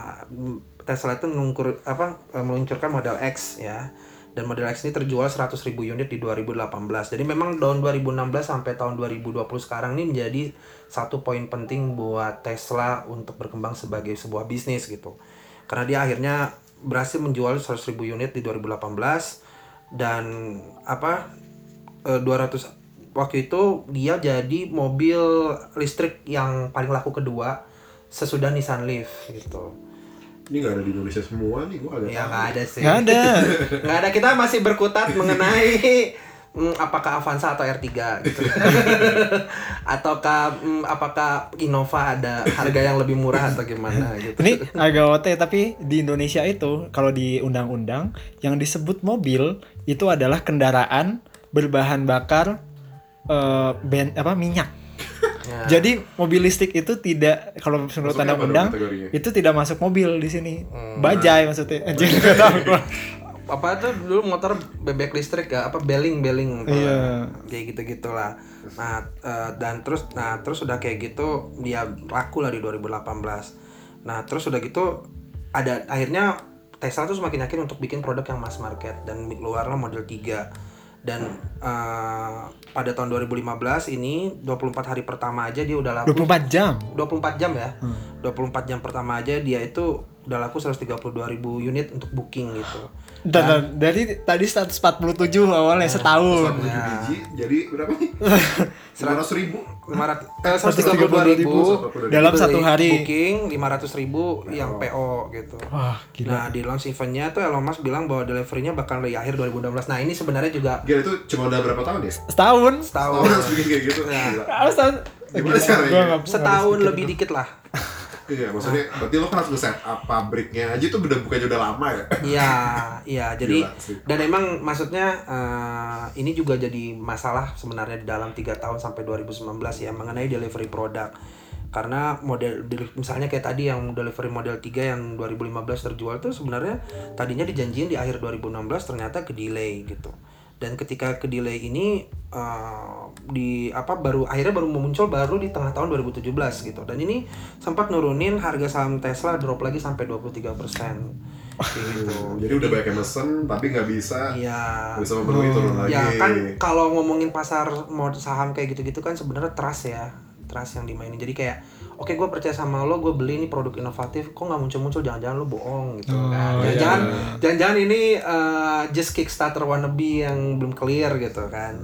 [0.84, 3.88] Tesla itu mengukur apa meluncurkan model X ya
[4.34, 6.66] dan model X ini terjual 100.000 unit di 2018
[7.14, 10.42] jadi memang tahun 2016 sampai tahun 2020 sekarang ini menjadi
[10.90, 15.16] satu poin penting buat Tesla untuk berkembang sebagai sebuah bisnis gitu
[15.70, 16.34] karena dia akhirnya
[16.82, 20.24] berhasil menjual 100.000 unit di 2018 dan
[20.84, 21.30] apa
[22.04, 27.62] eh, 200 waktu itu dia jadi mobil listrik yang paling laku kedua
[28.10, 29.83] sesudah Nissan Leaf gitu.
[30.44, 32.28] Ini nggak ada di Indonesia semua nih, gue agak Ya tahu.
[32.28, 32.80] nggak ada sih.
[32.84, 33.22] Nggak ada.
[33.84, 34.08] Nggak ada.
[34.12, 35.72] Kita masih berkutat mengenai
[36.52, 37.88] mm, apakah Avanza atau R3
[38.22, 38.40] gitu.
[39.96, 44.36] Ataukah mm, apakah Innova ada harga yang lebih murah atau gimana gitu.
[44.36, 50.44] Ini agak OT tapi di Indonesia itu kalau di undang-undang yang disebut mobil itu adalah
[50.44, 52.60] kendaraan berbahan bakar
[53.26, 54.68] eh, ben apa minyak.
[55.44, 55.76] Ya.
[55.76, 59.08] Jadi mobil listrik itu tidak kalau menurut undang-undang kategorinya?
[59.12, 60.54] itu tidak masuk mobil di sini.
[60.64, 61.04] Hmm.
[61.04, 61.84] Bajai maksudnya.
[61.84, 62.08] Anjir
[63.44, 67.28] apa tuh dulu motor bebek listrik ya apa beling beling Iya.
[67.44, 68.40] kayak gitu gitulah
[68.80, 73.04] nah eh, dan terus nah terus udah kayak gitu dia laku lah di 2018
[74.08, 75.04] nah terus udah gitu
[75.52, 76.40] ada akhirnya
[76.80, 80.63] Tesla tuh semakin yakin untuk bikin produk yang mass market dan keluarlah model 3
[81.04, 82.40] dan eh,
[82.72, 86.72] pada tahun 2015 ini 24 hari pertama aja dia udah laku 24 jam.
[86.96, 87.70] 24 jam ya.
[88.24, 90.90] 24 jam pertama aja dia itu udah laku 132.000
[91.62, 92.80] unit untuk booking gitu.
[93.20, 94.76] Dan, dan dari tadi 147
[95.46, 96.52] awalnya setahun.
[96.54, 98.10] 147 biji, jadi berapa nih?
[99.00, 99.58] 100 ribu.
[99.84, 102.88] 500 eh 132.000 Dalam dibeli satu hari.
[102.94, 104.08] booking 500.000
[104.50, 105.56] yang PO gitu.
[105.68, 106.28] Wah, gila.
[106.30, 109.60] Nah, di launch eventnya tuh Elon Musk bilang bahwa delivery-nya bakal di akhir 2016.
[109.86, 112.12] Nah, ini sebenarnya juga Gila itu cuma udah berapa tahun ya?
[112.28, 112.74] Setahun.
[112.82, 114.00] setahun Tahun harus bikin kayak gitu.
[114.04, 114.44] Gila.
[114.46, 114.94] Ah, setahun.
[115.30, 117.48] Gimana Gila, nggak- setahun lebih dikit lah.
[118.24, 121.86] Iya, maksudnya berarti lo kan harus nge-set up pabriknya aja tuh udah bukannya udah lama
[121.92, 122.04] ya?
[122.24, 122.52] Iya,
[123.16, 123.26] iya.
[123.36, 123.96] Jadi Gila sih.
[124.08, 129.60] dan emang maksudnya eh, ini juga jadi masalah sebenarnya di dalam tiga tahun sampai 2019
[129.84, 131.12] ya mengenai delivery produk.
[131.68, 136.78] Karena model misalnya kayak tadi yang delivery model 3 yang 2015 terjual tuh sebenarnya
[137.18, 138.62] tadinya dijanjiin di akhir 2016
[138.94, 140.14] ternyata ke delay gitu.
[140.64, 145.76] Dan ketika ke delay ini eh, di apa baru akhirnya baru muncul baru di tengah
[145.76, 146.24] tahun 2017
[146.64, 146.80] gitu.
[146.88, 147.28] Dan ini
[147.60, 150.56] sempat nurunin harga saham Tesla drop lagi sampai 23%.
[151.54, 152.18] Kayak gitu.
[152.40, 155.92] Jadi udah banyak yang mesen tapi nggak bisa nggak bisa memenuhi turun lagi.
[155.92, 160.16] Ya kan kalau ngomongin pasar mod saham kayak gitu-gitu kan sebenarnya trust ya,
[160.48, 161.20] trust yang dimainin.
[161.20, 161.62] Jadi kayak
[161.96, 165.46] oke gue percaya sama lo, gue beli ini produk inovatif, kok nggak muncul-muncul, jangan-jangan lo
[165.46, 166.60] bohong gitu Oh, kan.
[166.60, 166.74] iya.
[166.74, 167.00] Jangan-jangan,
[167.38, 171.78] jangan-jangan ini uh, just Kickstarter wannabe yang belum clear gitu kan.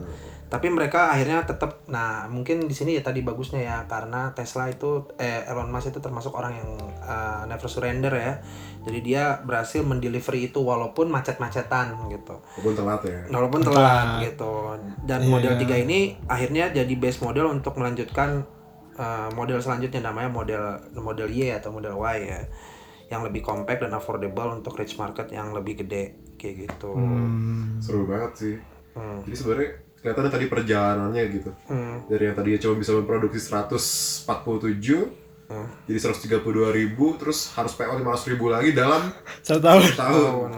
[0.46, 5.06] Tapi mereka akhirnya tetap, nah mungkin di sini ya tadi bagusnya ya karena Tesla itu,
[5.14, 6.70] eh Elon Musk itu termasuk orang yang
[7.00, 8.42] uh, never surrender ya.
[8.80, 13.20] Jadi dia berhasil mendelivery itu walaupun macet-macetan gitu Walaupun telat ya.
[13.28, 14.52] walaupun telat gitu
[15.04, 15.28] dan Iya.
[15.28, 18.42] model 3 ini akhirnya jadi base model untuk melanjutkan
[19.00, 20.62] uh, model selanjutnya namanya model
[21.00, 22.40] model Y atau model Y ya
[23.10, 27.80] yang lebih compact dan affordable untuk rich market yang lebih gede kayak gitu Hmm.
[27.80, 28.54] Seru banget sih.
[28.94, 29.24] Hmm.
[29.24, 31.50] Jadi sebenarnya kelihatan tadi perjalanannya gitu.
[31.66, 32.06] Hmm.
[32.06, 35.66] Dari yang tadinya cuma bisa memproduksi 147 Hmm.
[35.82, 39.10] jadi 132 ribu terus harus PO 500 ribu lagi dalam
[39.42, 39.82] Satu tahun.
[39.82, 40.50] setahun.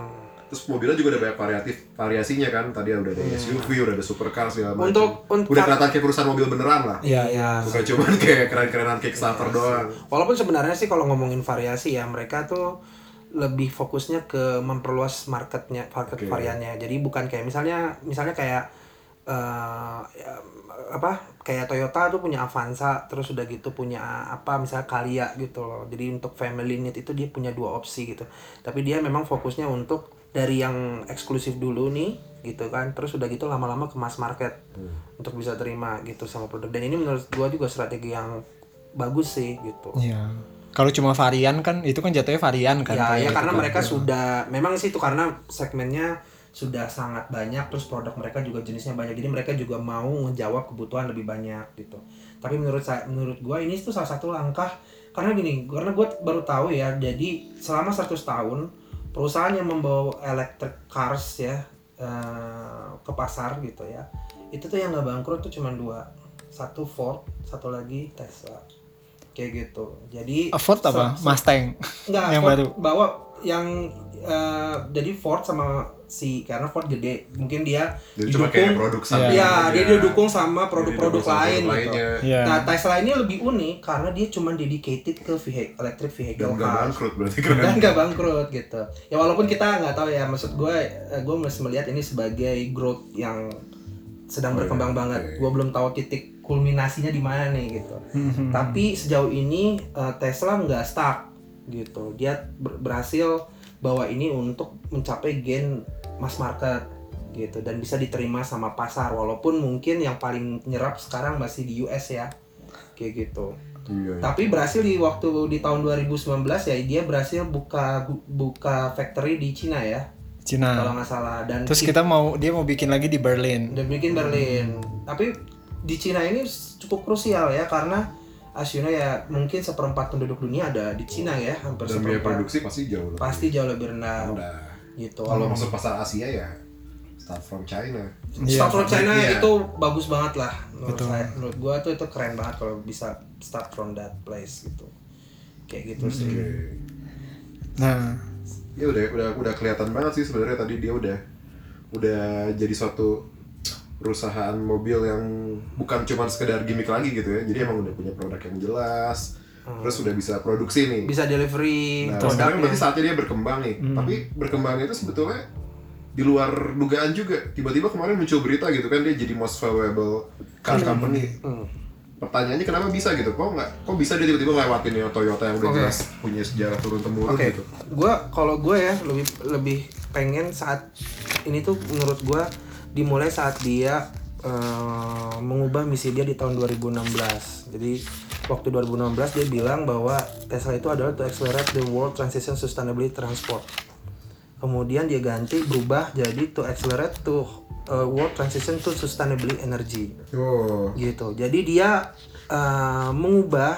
[0.52, 2.64] Terus mobilnya juga ada banyak variatif variasinya kan.
[2.68, 4.84] Tadi udah ada SUV, udah ada supercar segala macam.
[4.84, 4.88] Hmm.
[4.92, 6.98] Untuk- untuk- udah kelihatan kayak perusahaan mobil beneran lah.
[7.00, 7.50] Iya, Iya.
[7.64, 9.88] Bukan cuma kayak keren-kerenan Kickstarter doang.
[10.12, 12.84] Walaupun sebenarnya sih kalau ngomongin variasi ya mereka tuh
[13.32, 16.28] lebih fokusnya ke memperluas marketnya, market Oke.
[16.28, 16.76] variannya.
[16.76, 18.68] Jadi bukan kayak misalnya misalnya kayak
[19.24, 20.32] eh, ya,
[20.92, 25.82] apa kayak Toyota tuh punya Avanza, terus udah gitu punya apa misalnya Calya gitu loh.
[25.88, 28.26] Jadi untuk family need itu dia punya dua opsi gitu.
[28.60, 32.96] Tapi dia memang fokusnya untuk dari yang eksklusif dulu nih gitu kan.
[32.96, 34.64] Terus udah gitu lama-lama ke mass market
[35.20, 36.72] untuk bisa terima gitu sama produk.
[36.72, 38.40] Dan ini menurut gua juga strategi yang
[38.96, 39.92] bagus sih gitu.
[40.00, 40.32] Iya.
[40.72, 42.96] Kalau cuma varian kan itu kan jatuhnya varian kan.
[42.96, 43.60] ya ya gitu karena kan.
[43.60, 48.96] mereka sudah memang sih itu karena segmennya sudah sangat banyak terus produk mereka juga jenisnya
[48.96, 49.16] banyak.
[49.16, 52.00] Jadi mereka juga mau menjawab kebutuhan lebih banyak gitu.
[52.40, 54.72] Tapi menurut saya menurut gua ini tuh salah satu langkah.
[55.12, 58.72] Karena gini karena gue baru tahu ya jadi selama 100 tahun
[59.12, 61.62] perusahaan yang membawa electric cars ya
[62.00, 64.08] eh, ke pasar gitu ya
[64.52, 66.12] itu tuh yang nggak bangkrut tuh cuma dua
[66.52, 68.60] satu Ford satu lagi Tesla
[69.32, 71.16] kayak gitu jadi Ford apa?
[71.24, 71.72] Mustang.
[72.08, 72.66] Yang Ford baru.
[72.76, 73.06] bawa
[73.42, 73.66] yang
[74.24, 75.66] eh, jadi Ford sama
[76.06, 79.48] si karena Ford gede mungkin dia Jadi cuma kayak produk Iya, aja.
[79.70, 81.88] dia didukung sama produk-produk sama lain produk gitu.
[81.88, 82.08] lainnya.
[82.20, 82.40] Iya.
[82.44, 86.72] Nah, Tesla ini lebih unik karena dia cuma dedicated ke vehicle, electric vehicle Dan nggak
[86.78, 87.56] bangkrut berarti kan.
[87.56, 88.80] dan nggak bangkrut gitu.
[89.08, 90.76] Ya walaupun kita nggak tahu ya, maksud gue,
[91.18, 93.48] gue masih melihat ini sebagai growth yang
[94.26, 95.20] sedang Oh, iya, berkembang banget.
[95.22, 95.36] oke.
[95.38, 97.96] Gue belum tahu titik kulminasinya di mana nih gitu.
[98.12, 98.48] Mhm.
[98.48, 101.32] Tapi sejauh ini eh, Tesla nggak stuck
[101.64, 102.12] gitu.
[102.12, 103.48] Dia ber- berhasil
[103.82, 105.82] bawa ini untuk mencapai gain
[106.22, 106.86] mass market
[107.34, 112.14] gitu dan bisa diterima sama pasar walaupun mungkin yang paling nyerap sekarang masih di US
[112.14, 112.30] ya
[112.94, 113.58] kayak gitu.
[113.90, 114.22] Iya.
[114.22, 119.82] Tapi berhasil di waktu di tahun 2019 ya dia berhasil buka buka factory di Cina
[119.82, 120.06] ya
[120.46, 120.78] Cina.
[120.78, 123.74] kalau nggak salah dan Terus kita mau dia mau bikin lagi di Berlin.
[123.74, 124.78] udah bikin Berlin.
[125.02, 125.34] Tapi
[125.82, 126.46] di Cina ini
[126.78, 128.21] cukup krusial ya karena
[128.52, 132.20] as you know ya mungkin seperempat penduduk dunia ada di Cina ya hampir Dan biaya
[132.20, 132.28] seperempat.
[132.28, 133.18] produksi pasti jauh lebih.
[133.18, 134.60] Pasti jauh lebih rendah rendah.
[134.94, 135.22] gitu.
[135.22, 136.48] Kalau masuk pasar Asia ya
[137.16, 138.02] start from China.
[138.34, 138.58] Iya.
[138.58, 139.38] Start from China Iya.
[139.38, 141.06] itu bagus banget lah menurut Betul.
[141.08, 141.26] saya.
[141.32, 144.84] Menurut gua tuh itu keren banget kalau bisa start from that place gitu.
[145.64, 146.28] Kayak gitu sih.
[146.28, 146.46] Oke.
[147.78, 148.12] Nah,
[148.72, 151.16] Ya udah udah udah kelihatan banget sih sebenarnya tadi dia udah
[151.92, 153.20] udah jadi suatu
[154.02, 155.22] perusahaan mobil yang
[155.78, 157.42] bukan cuma sekedar gimmick lagi gitu ya.
[157.46, 159.38] Jadi emang udah punya produk yang jelas.
[159.62, 161.02] Terus udah bisa produksi nih.
[161.06, 163.78] Bisa delivery Nah, sekarang berarti saatnya dia berkembang nih.
[163.78, 165.46] Tapi berkembangnya itu sebetulnya
[166.12, 167.38] di luar dugaan juga.
[167.54, 170.28] Tiba-tiba kemarin muncul berita gitu kan dia jadi most valuable
[170.66, 171.38] car company.
[171.40, 171.64] Hmm.
[172.22, 173.34] Pertanyaannya kenapa bisa gitu?
[173.34, 173.70] Kok nggak?
[173.82, 175.78] Kok bisa dia tiba-tiba ngelewatin ya Toyota yang udah Oke.
[175.82, 177.62] jelas punya sejarah turun temurun Oke, gitu?
[177.98, 179.78] gua kalau gue ya lebih lebih
[180.14, 180.86] pengen saat
[181.42, 182.46] ini tuh menurut gua
[182.92, 184.12] dimulai saat dia
[184.44, 187.72] eh, mengubah misi dia di tahun 2016.
[187.72, 187.92] Jadi
[188.46, 193.64] waktu 2016 dia bilang bahwa Tesla itu adalah to accelerate the world transition sustainability transport.
[194.62, 197.42] Kemudian dia ganti berubah jadi to accelerate to
[197.90, 201.34] uh, world transition to sustainability energy Oh, gitu.
[201.34, 202.14] Jadi dia
[202.46, 203.74] uh, mengubah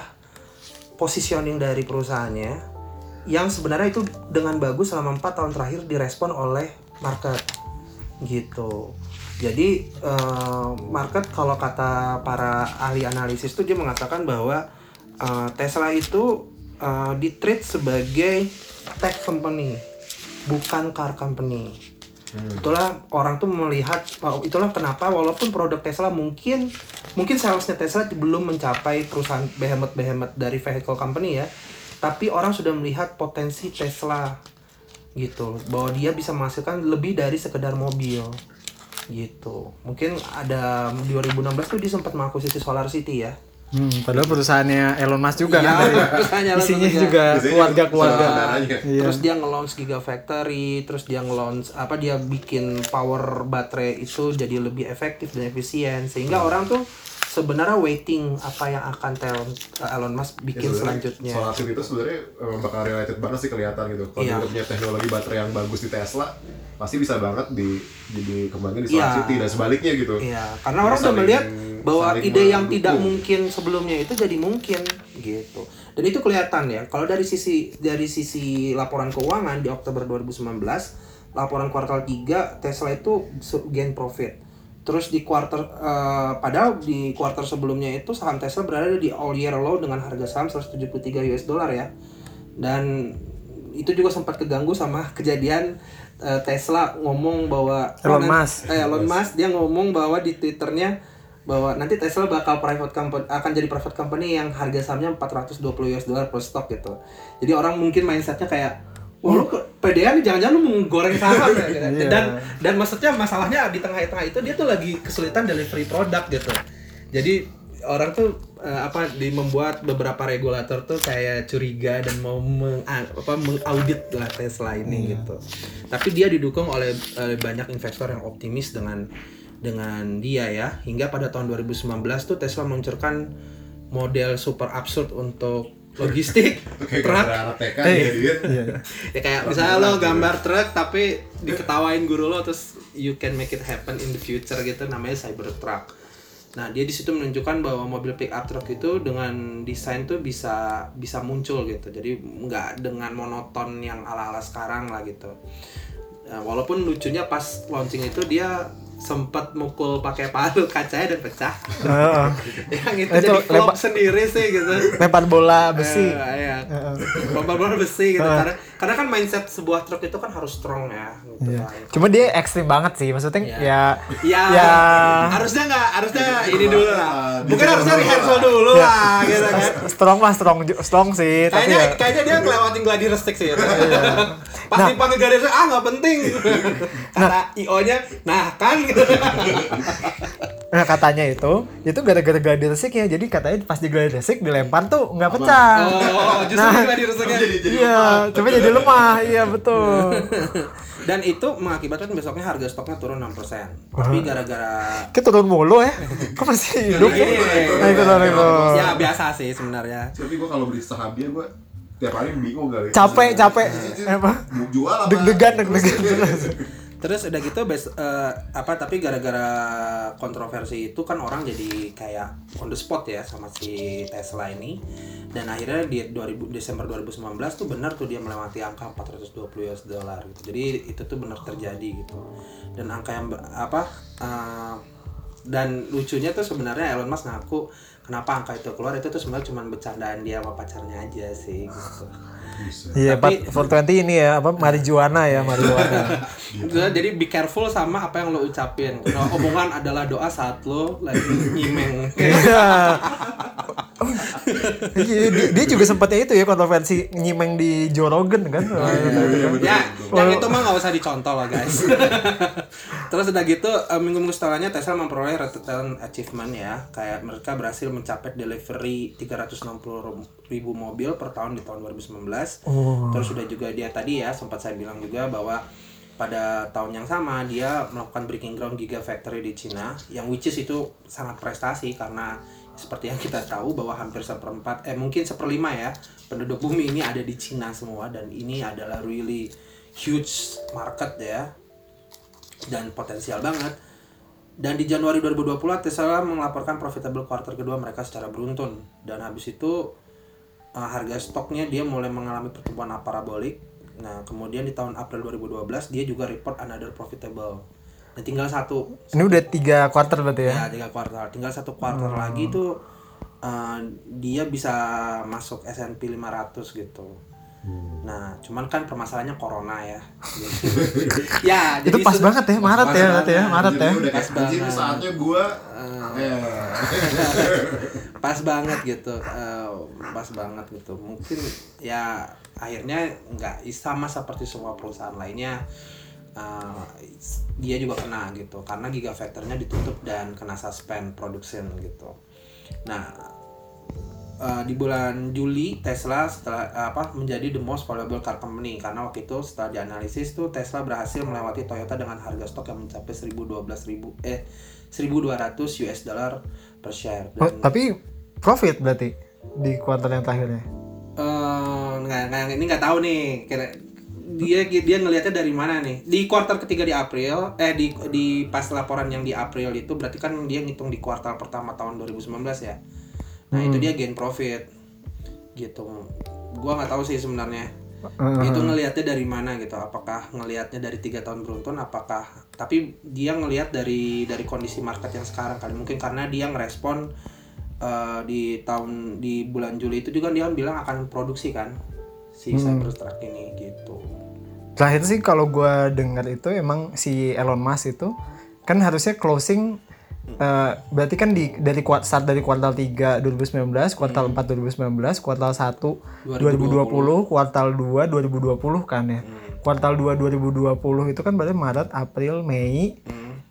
[1.01, 2.75] positioning dari perusahaannya
[3.25, 6.69] yang sebenarnya itu dengan bagus selama empat tahun terakhir direspon oleh
[7.01, 7.41] market
[8.27, 8.97] gitu.
[9.39, 14.71] Jadi uh, market kalau kata para ahli analisis itu dia mengatakan bahwa
[15.21, 16.49] uh, Tesla itu
[16.81, 18.49] uh, di treat sebagai
[18.99, 19.77] tech company
[20.49, 21.95] bukan car company.
[22.35, 24.03] Itulah orang tuh melihat
[24.43, 26.67] itulah kenapa walaupun produk Tesla mungkin
[27.15, 31.47] mungkin salesnya Tesla belum mencapai perusahaan behemoth-behemoth dari vehicle company ya,
[32.03, 34.35] tapi orang sudah melihat potensi Tesla
[35.15, 38.23] gitu bahwa dia bisa menghasilkan lebih dari sekedar mobil
[39.07, 39.71] gitu.
[39.83, 43.35] Mungkin ada 2016 tuh dia sempat mengakuisisi Solar City ya.
[43.67, 45.75] hmm, padahal perusahaannya Elon Musk juga Iya,
[46.25, 47.01] kan Elon Isinya Musk, ya.
[47.01, 48.27] juga keluarga-keluarga.
[48.61, 48.79] Iya.
[49.03, 54.87] Terus dia nge-launch Gigafactory, terus dia nge-launch apa dia bikin power baterai itu jadi lebih
[54.87, 56.49] efektif dan efisien sehingga Hmm.
[56.49, 56.81] orang tuh
[57.35, 61.33] sebenarnya waiting apa yang akan Tel- Elon Musk Ya, bikin sebenarnya selanjutnya.
[61.35, 64.05] Solar City itu sebenarnya emang bakal related banget sih kelihatan gitu.
[64.09, 66.27] Kalau dia punya teknologi baterai yang bagus di Tesla,
[66.75, 67.69] pasti bisa banget di
[68.13, 69.15] jadi kembangin di Solar.
[69.19, 70.15] City dan sebaliknya gitu.
[70.17, 71.45] Iya, karena orang udah Saling- melihat
[71.85, 72.77] bahwa ide yang mendukung.
[72.81, 74.81] tidak mungkin sebelumnya itu jadi mungkin
[75.17, 75.63] gitu.
[75.93, 76.83] Dan itu kelihatan ya.
[76.87, 80.63] Kalau dari sisi dari sisi laporan keuangan di Oktober 2019,
[81.33, 83.27] laporan kuartal 3 Tesla itu
[83.69, 84.44] gain profit.
[84.85, 89.57] Terus di quarter eh, padahal di quarter sebelumnya itu saham Tesla berada di all year
[89.57, 91.89] low dengan harga saham 173 US dollar ya.
[92.55, 93.11] Dan
[93.75, 95.81] itu juga sempat keganggu sama kejadian
[96.21, 98.71] eh, Tesla ngomong bahwa Elon Musk.
[98.71, 101.01] eh, Elon Musk dia ngomong bahwa di twitternya
[101.45, 105.61] bahwa nanti Tesla bakal private company akan jadi private company yang harga sahamnya 420
[105.93, 107.01] US dollar per stock gitu.
[107.41, 108.94] Jadi orang mungkin mindsetnya kayak
[109.25, 111.89] Wah lu ke- pedean jangan-jangan lu menggoreng saham ya gitu.
[112.05, 112.09] Iya.
[112.13, 112.25] Dan
[112.61, 116.53] dan maksudnya masalahnya di tengah-tengah itu dia tuh lagi kesulitan delivery produk gitu.
[117.09, 122.85] Jadi orang tuh eh, apa di membuat beberapa regulator tuh kayak curiga dan mau meng,
[122.89, 125.37] apa mengaudit lah Tesla ini gitu.
[125.89, 129.09] Tapi dia didukung oleh eh, banyak investor yang optimis dengan
[129.65, 131.89] dengan dia ya hingga pada tahun 2019
[132.29, 133.33] tuh Tesla meluncurkan
[133.89, 136.59] model super absurd untuk logistik
[136.91, 137.27] Kayak truk
[137.61, 138.35] TK Eh, dia dia.
[138.43, 138.65] Iya.
[139.15, 143.63] ya kayak misalnya lo gambar truk tapi diketawain guru lo terus you can make it
[143.63, 145.95] happen in the future gitu namanya Cybertruck.
[146.55, 150.87] Nah dia di situ menunjukkan bahwa mobil pick up truck itu dengan desain tuh bisa
[150.95, 151.91] bisa muncul gitu.
[151.91, 155.35] Jadi nggak dengan monoton yang ala ala sekarang lah gitu.
[156.25, 161.55] Nah, walaupun lucunya pas launching itu dia sempat mukul pakai palu kacanya dan pecah.
[161.81, 162.27] Heeh.
[162.77, 164.75] yang itu, Itu jadi flop lempar- sendiri sih gitu.
[164.97, 166.57] lempar bola besi Eh, iya.
[167.29, 168.23] Lempar-lempar besi gitu.
[168.23, 168.39] Heeh.
[168.41, 171.17] Karena karena kan mindset sebuah truk itu kan harus strong ya.
[171.19, 171.51] Gitu.
[171.51, 171.65] Iya.
[171.65, 171.91] kan.
[171.91, 173.59] Cuma dia ekstrim banget sih, maksudnya Iya.
[173.59, 173.83] ya
[174.25, 174.73] Ya, Ya.
[175.31, 177.01] harusnya nggak, harusnya ini dulu lah.
[177.05, 178.43] Ah, Bukan dicoba harusnya dulu rehearsal lah.
[178.43, 179.61] dulu lah, gitu kan.
[179.87, 183.49] strong mah strong strong sih, tapi Kayaknya, ya kayaknya dia ngelewatin gladi stick sih.
[184.65, 184.89] Pas Nah.
[184.89, 186.19] dipanggil gladi stick, ah nggak penting.
[187.15, 189.03] Kata IO-nya, nah kan gitu.
[190.69, 193.07] Nah katanya itu, itu gara-gara gladi resik ya.
[193.07, 195.87] Jadi katanya pas di gladi resik dilempar tuh nggak pecah.
[195.87, 197.39] Oh, justru Nah, gladi sticknya.
[197.39, 198.01] Jadi jadi Iya,
[198.35, 199.15] coba jadi lemah.
[199.23, 200.11] Iya betul.
[201.09, 203.93] Dan itu mengakibatkan besoknya harga stoknya turun 6%.
[203.93, 205.93] Tapi gara-gara Kita turun mulu ya.
[206.37, 207.13] Kok masih hidup?
[207.13, 207.27] Iya,
[207.79, 208.49] Nah, itu turun itu.
[208.75, 210.11] ya biasa sih sebenarnya.
[210.11, 211.47] Tapi gue kalau beli saham dia gue
[211.95, 212.91] tiap hari bingung kali.
[212.91, 213.69] Capek, capek.
[214.11, 214.43] Apa?
[214.51, 215.07] Mau jual apa?
[215.07, 215.95] Deg-degan, deg-degan.
[217.05, 219.45] Terus udah gitu bes, eh, apa tapi gara-gara
[220.17, 224.81] kontroversi itu kan orang jadi kayak on the spot ya sama si Tesla ini
[225.29, 229.37] dan akhirnya di 2000 Desember 2019 tuh benar tuh dia melewati angka 420
[229.69, 230.49] US dollar gitu.
[230.49, 232.17] Jadi itu tuh benar terjadi gitu.
[232.73, 233.85] Dan angka yang apa
[234.25, 234.77] eh,
[235.45, 237.69] dan lucunya tuh sebenarnya Elon Musk ngaku
[238.01, 242.09] kenapa angka itu keluar itu tuh sebenarnya cuma bercandaan dia sama pacarnya aja sih gitu.
[242.95, 246.23] Iya, Tapi- 420 ini ya, apa marijuana ya, marijuana.
[246.71, 249.03] Udah, jadi be careful sama apa yang lo ucapin.
[249.03, 252.15] Kalau omongan adalah doa saat lo lagi nyimeng.
[252.15, 252.67] Iya.
[254.95, 258.65] Iya, dia, dia juga sempatnya itu ya kontroversi nyimeng di Joe Rogan kan.
[259.63, 259.79] ya,
[260.13, 261.87] yang itu mah nggak usah dicontoh lah guys.
[263.11, 266.91] Terus udah gitu eh, minggu-minggu setelahnya Tesla memperoleh return achievement ya.
[266.91, 272.29] Kayak mereka berhasil mencapai delivery 360 ribu mobil per tahun di tahun 2019.
[273.15, 275.63] Terus udah juga dia tadi ya sempat saya bilang juga bahwa
[276.15, 280.87] pada tahun yang sama dia melakukan breaking ground gigafactory di Cina yang which is itu
[281.11, 282.39] sangat prestasi karena
[282.79, 285.91] seperti yang kita tahu bahwa hampir seperempat eh mungkin seperlima ya
[286.31, 289.51] penduduk bumi ini ada di Cina semua dan ini adalah really
[289.95, 291.51] huge market ya
[292.69, 293.75] dan potensial banget.
[294.55, 298.87] Dan di Januari 2020 Tesla melaporkan profitable quarter kedua mereka secara beruntun.
[299.03, 299.91] Dan habis itu
[300.75, 303.63] uh, harga stoknya dia mulai mengalami pertumbuhan parabolik.
[303.95, 307.63] Nah, kemudian di tahun April 2012 dia juga report another profitable.
[308.15, 310.55] Dan tinggal satu Ini udah tiga quarter berarti ya.
[310.57, 312.79] ya tiga kuartal, tinggal satu kuartal lagi tuh
[313.41, 313.79] uh,
[314.15, 314.71] dia bisa
[315.25, 317.19] masuk S&P 500 gitu.
[318.05, 319.97] Nah, cuman kan permasalahannya corona ya.
[321.51, 323.45] ya, Itu pas sudah- banget ya, Maret pas ya berarti ya.
[323.49, 323.91] Maret Jadi ya.
[323.91, 324.69] udah kayak Pas banget.
[324.71, 325.43] saatnya gue
[326.21, 326.35] eh
[328.25, 329.69] pas banget gitu eh,
[330.17, 330.97] pas banget gitu.
[330.97, 331.37] Mungkin
[331.85, 332.25] ya
[332.57, 335.61] akhirnya nggak sama seperti semua perusahaan lainnya
[336.33, 336.85] eh,
[337.61, 338.65] dia juga kena gitu.
[338.65, 342.17] Karena gigafactornya ditutup dan kena suspend production gitu.
[342.89, 343.13] Nah
[344.41, 348.81] eh, di bulan Juli Tesla setelah apa menjadi the most valuable car company.
[348.81, 353.13] Karena waktu itu setelah dianalisis tuh Tesla berhasil melewati Toyota dengan harga stok yang mencapai
[353.13, 354.49] 1012.000 eh
[354.89, 356.41] 1200 US dollar
[356.81, 357.37] per share.
[357.37, 358.14] Oh, dan tapi
[358.45, 359.17] profit berarti
[359.57, 360.63] di kuartal yang terakhir ya.
[361.17, 363.67] eh, nggak nggak ini nggak tahu nih kira
[364.35, 366.03] dia dia ngelihatnya dari mana nih?
[366.03, 370.19] Di kuartal ketiga di April eh di di pas laporan yang di April itu berarti
[370.19, 372.77] kan dia ngitung di kuartal pertama tahun 2019 ya?
[373.55, 374.67] Nah itu dia gain profit.
[375.55, 375.87] Gitu.
[376.59, 377.71] Gua nggak tahu sih sebenarnya.
[378.43, 379.79] Itu ngelihatnya dari mana gitu?
[379.79, 381.79] Apakah ngelihatnya dari tiga tahun beruntun?
[381.79, 382.27] Apakah
[382.59, 385.79] tapi dia ngelihat dari dari kondisi market yang sekarang kali.
[385.79, 387.13] Mungkin karena dia ngerespon
[387.81, 391.75] eh, di tahun di bulan Juli itu juga dia bilang akan produksi kan
[392.35, 394.03] si Cybertruck ini gitu.
[394.75, 398.11] Terakhir sih kalau gua dengar itu emang si Elon Musk itu
[398.67, 399.79] kan harusnya closing
[400.41, 405.53] eh, berarti kan di dari kuart start dari kuartal 3 2019, kuartal 4 2019, kuartal
[405.55, 405.79] 1
[406.27, 409.23] 2020, kuartal 2 2020 kan ya.
[409.65, 413.01] Kuartal 2 2020 itu kan berarti Maret, April, Mei.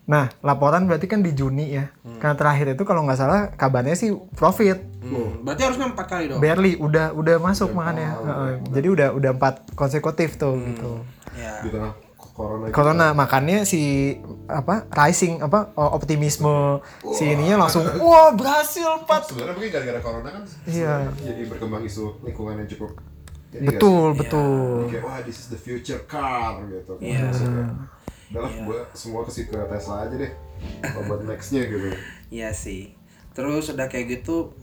[0.04, 1.88] Nah, laporan berarti kan di Juni ya.
[2.20, 4.84] Karena terakhir itu kalau nggak salah kabarnya sih profit.
[5.00, 8.16] Hmm, berarti harusnya empat kali dong Barely udah udah masuk makanya.
[8.18, 8.52] Heeh.
[8.72, 11.04] Jadi udah udah empat konsekutif tuh gitu.
[11.34, 11.92] ya di tengah
[12.34, 12.74] corona gitu.
[12.74, 16.82] Corona makanya si apa rising apa optimisme
[17.12, 21.10] si ininya langsung wah berhasil empat sebenarnya mungkin gara-gara corona kan Iya.
[21.16, 22.92] jadi berkembang isu lingkungan yang cukup
[23.50, 27.22] nggak betul betul kayak wah this is the future car gitu kan Iya.
[27.28, 27.66] Maksudnya,
[28.34, 30.34] udah lah gua semua ke ke Tesla aja deh
[31.06, 31.94] buat nextnya gitu
[32.28, 32.98] Iya sih.
[33.32, 34.58] Terus udah kayak gitu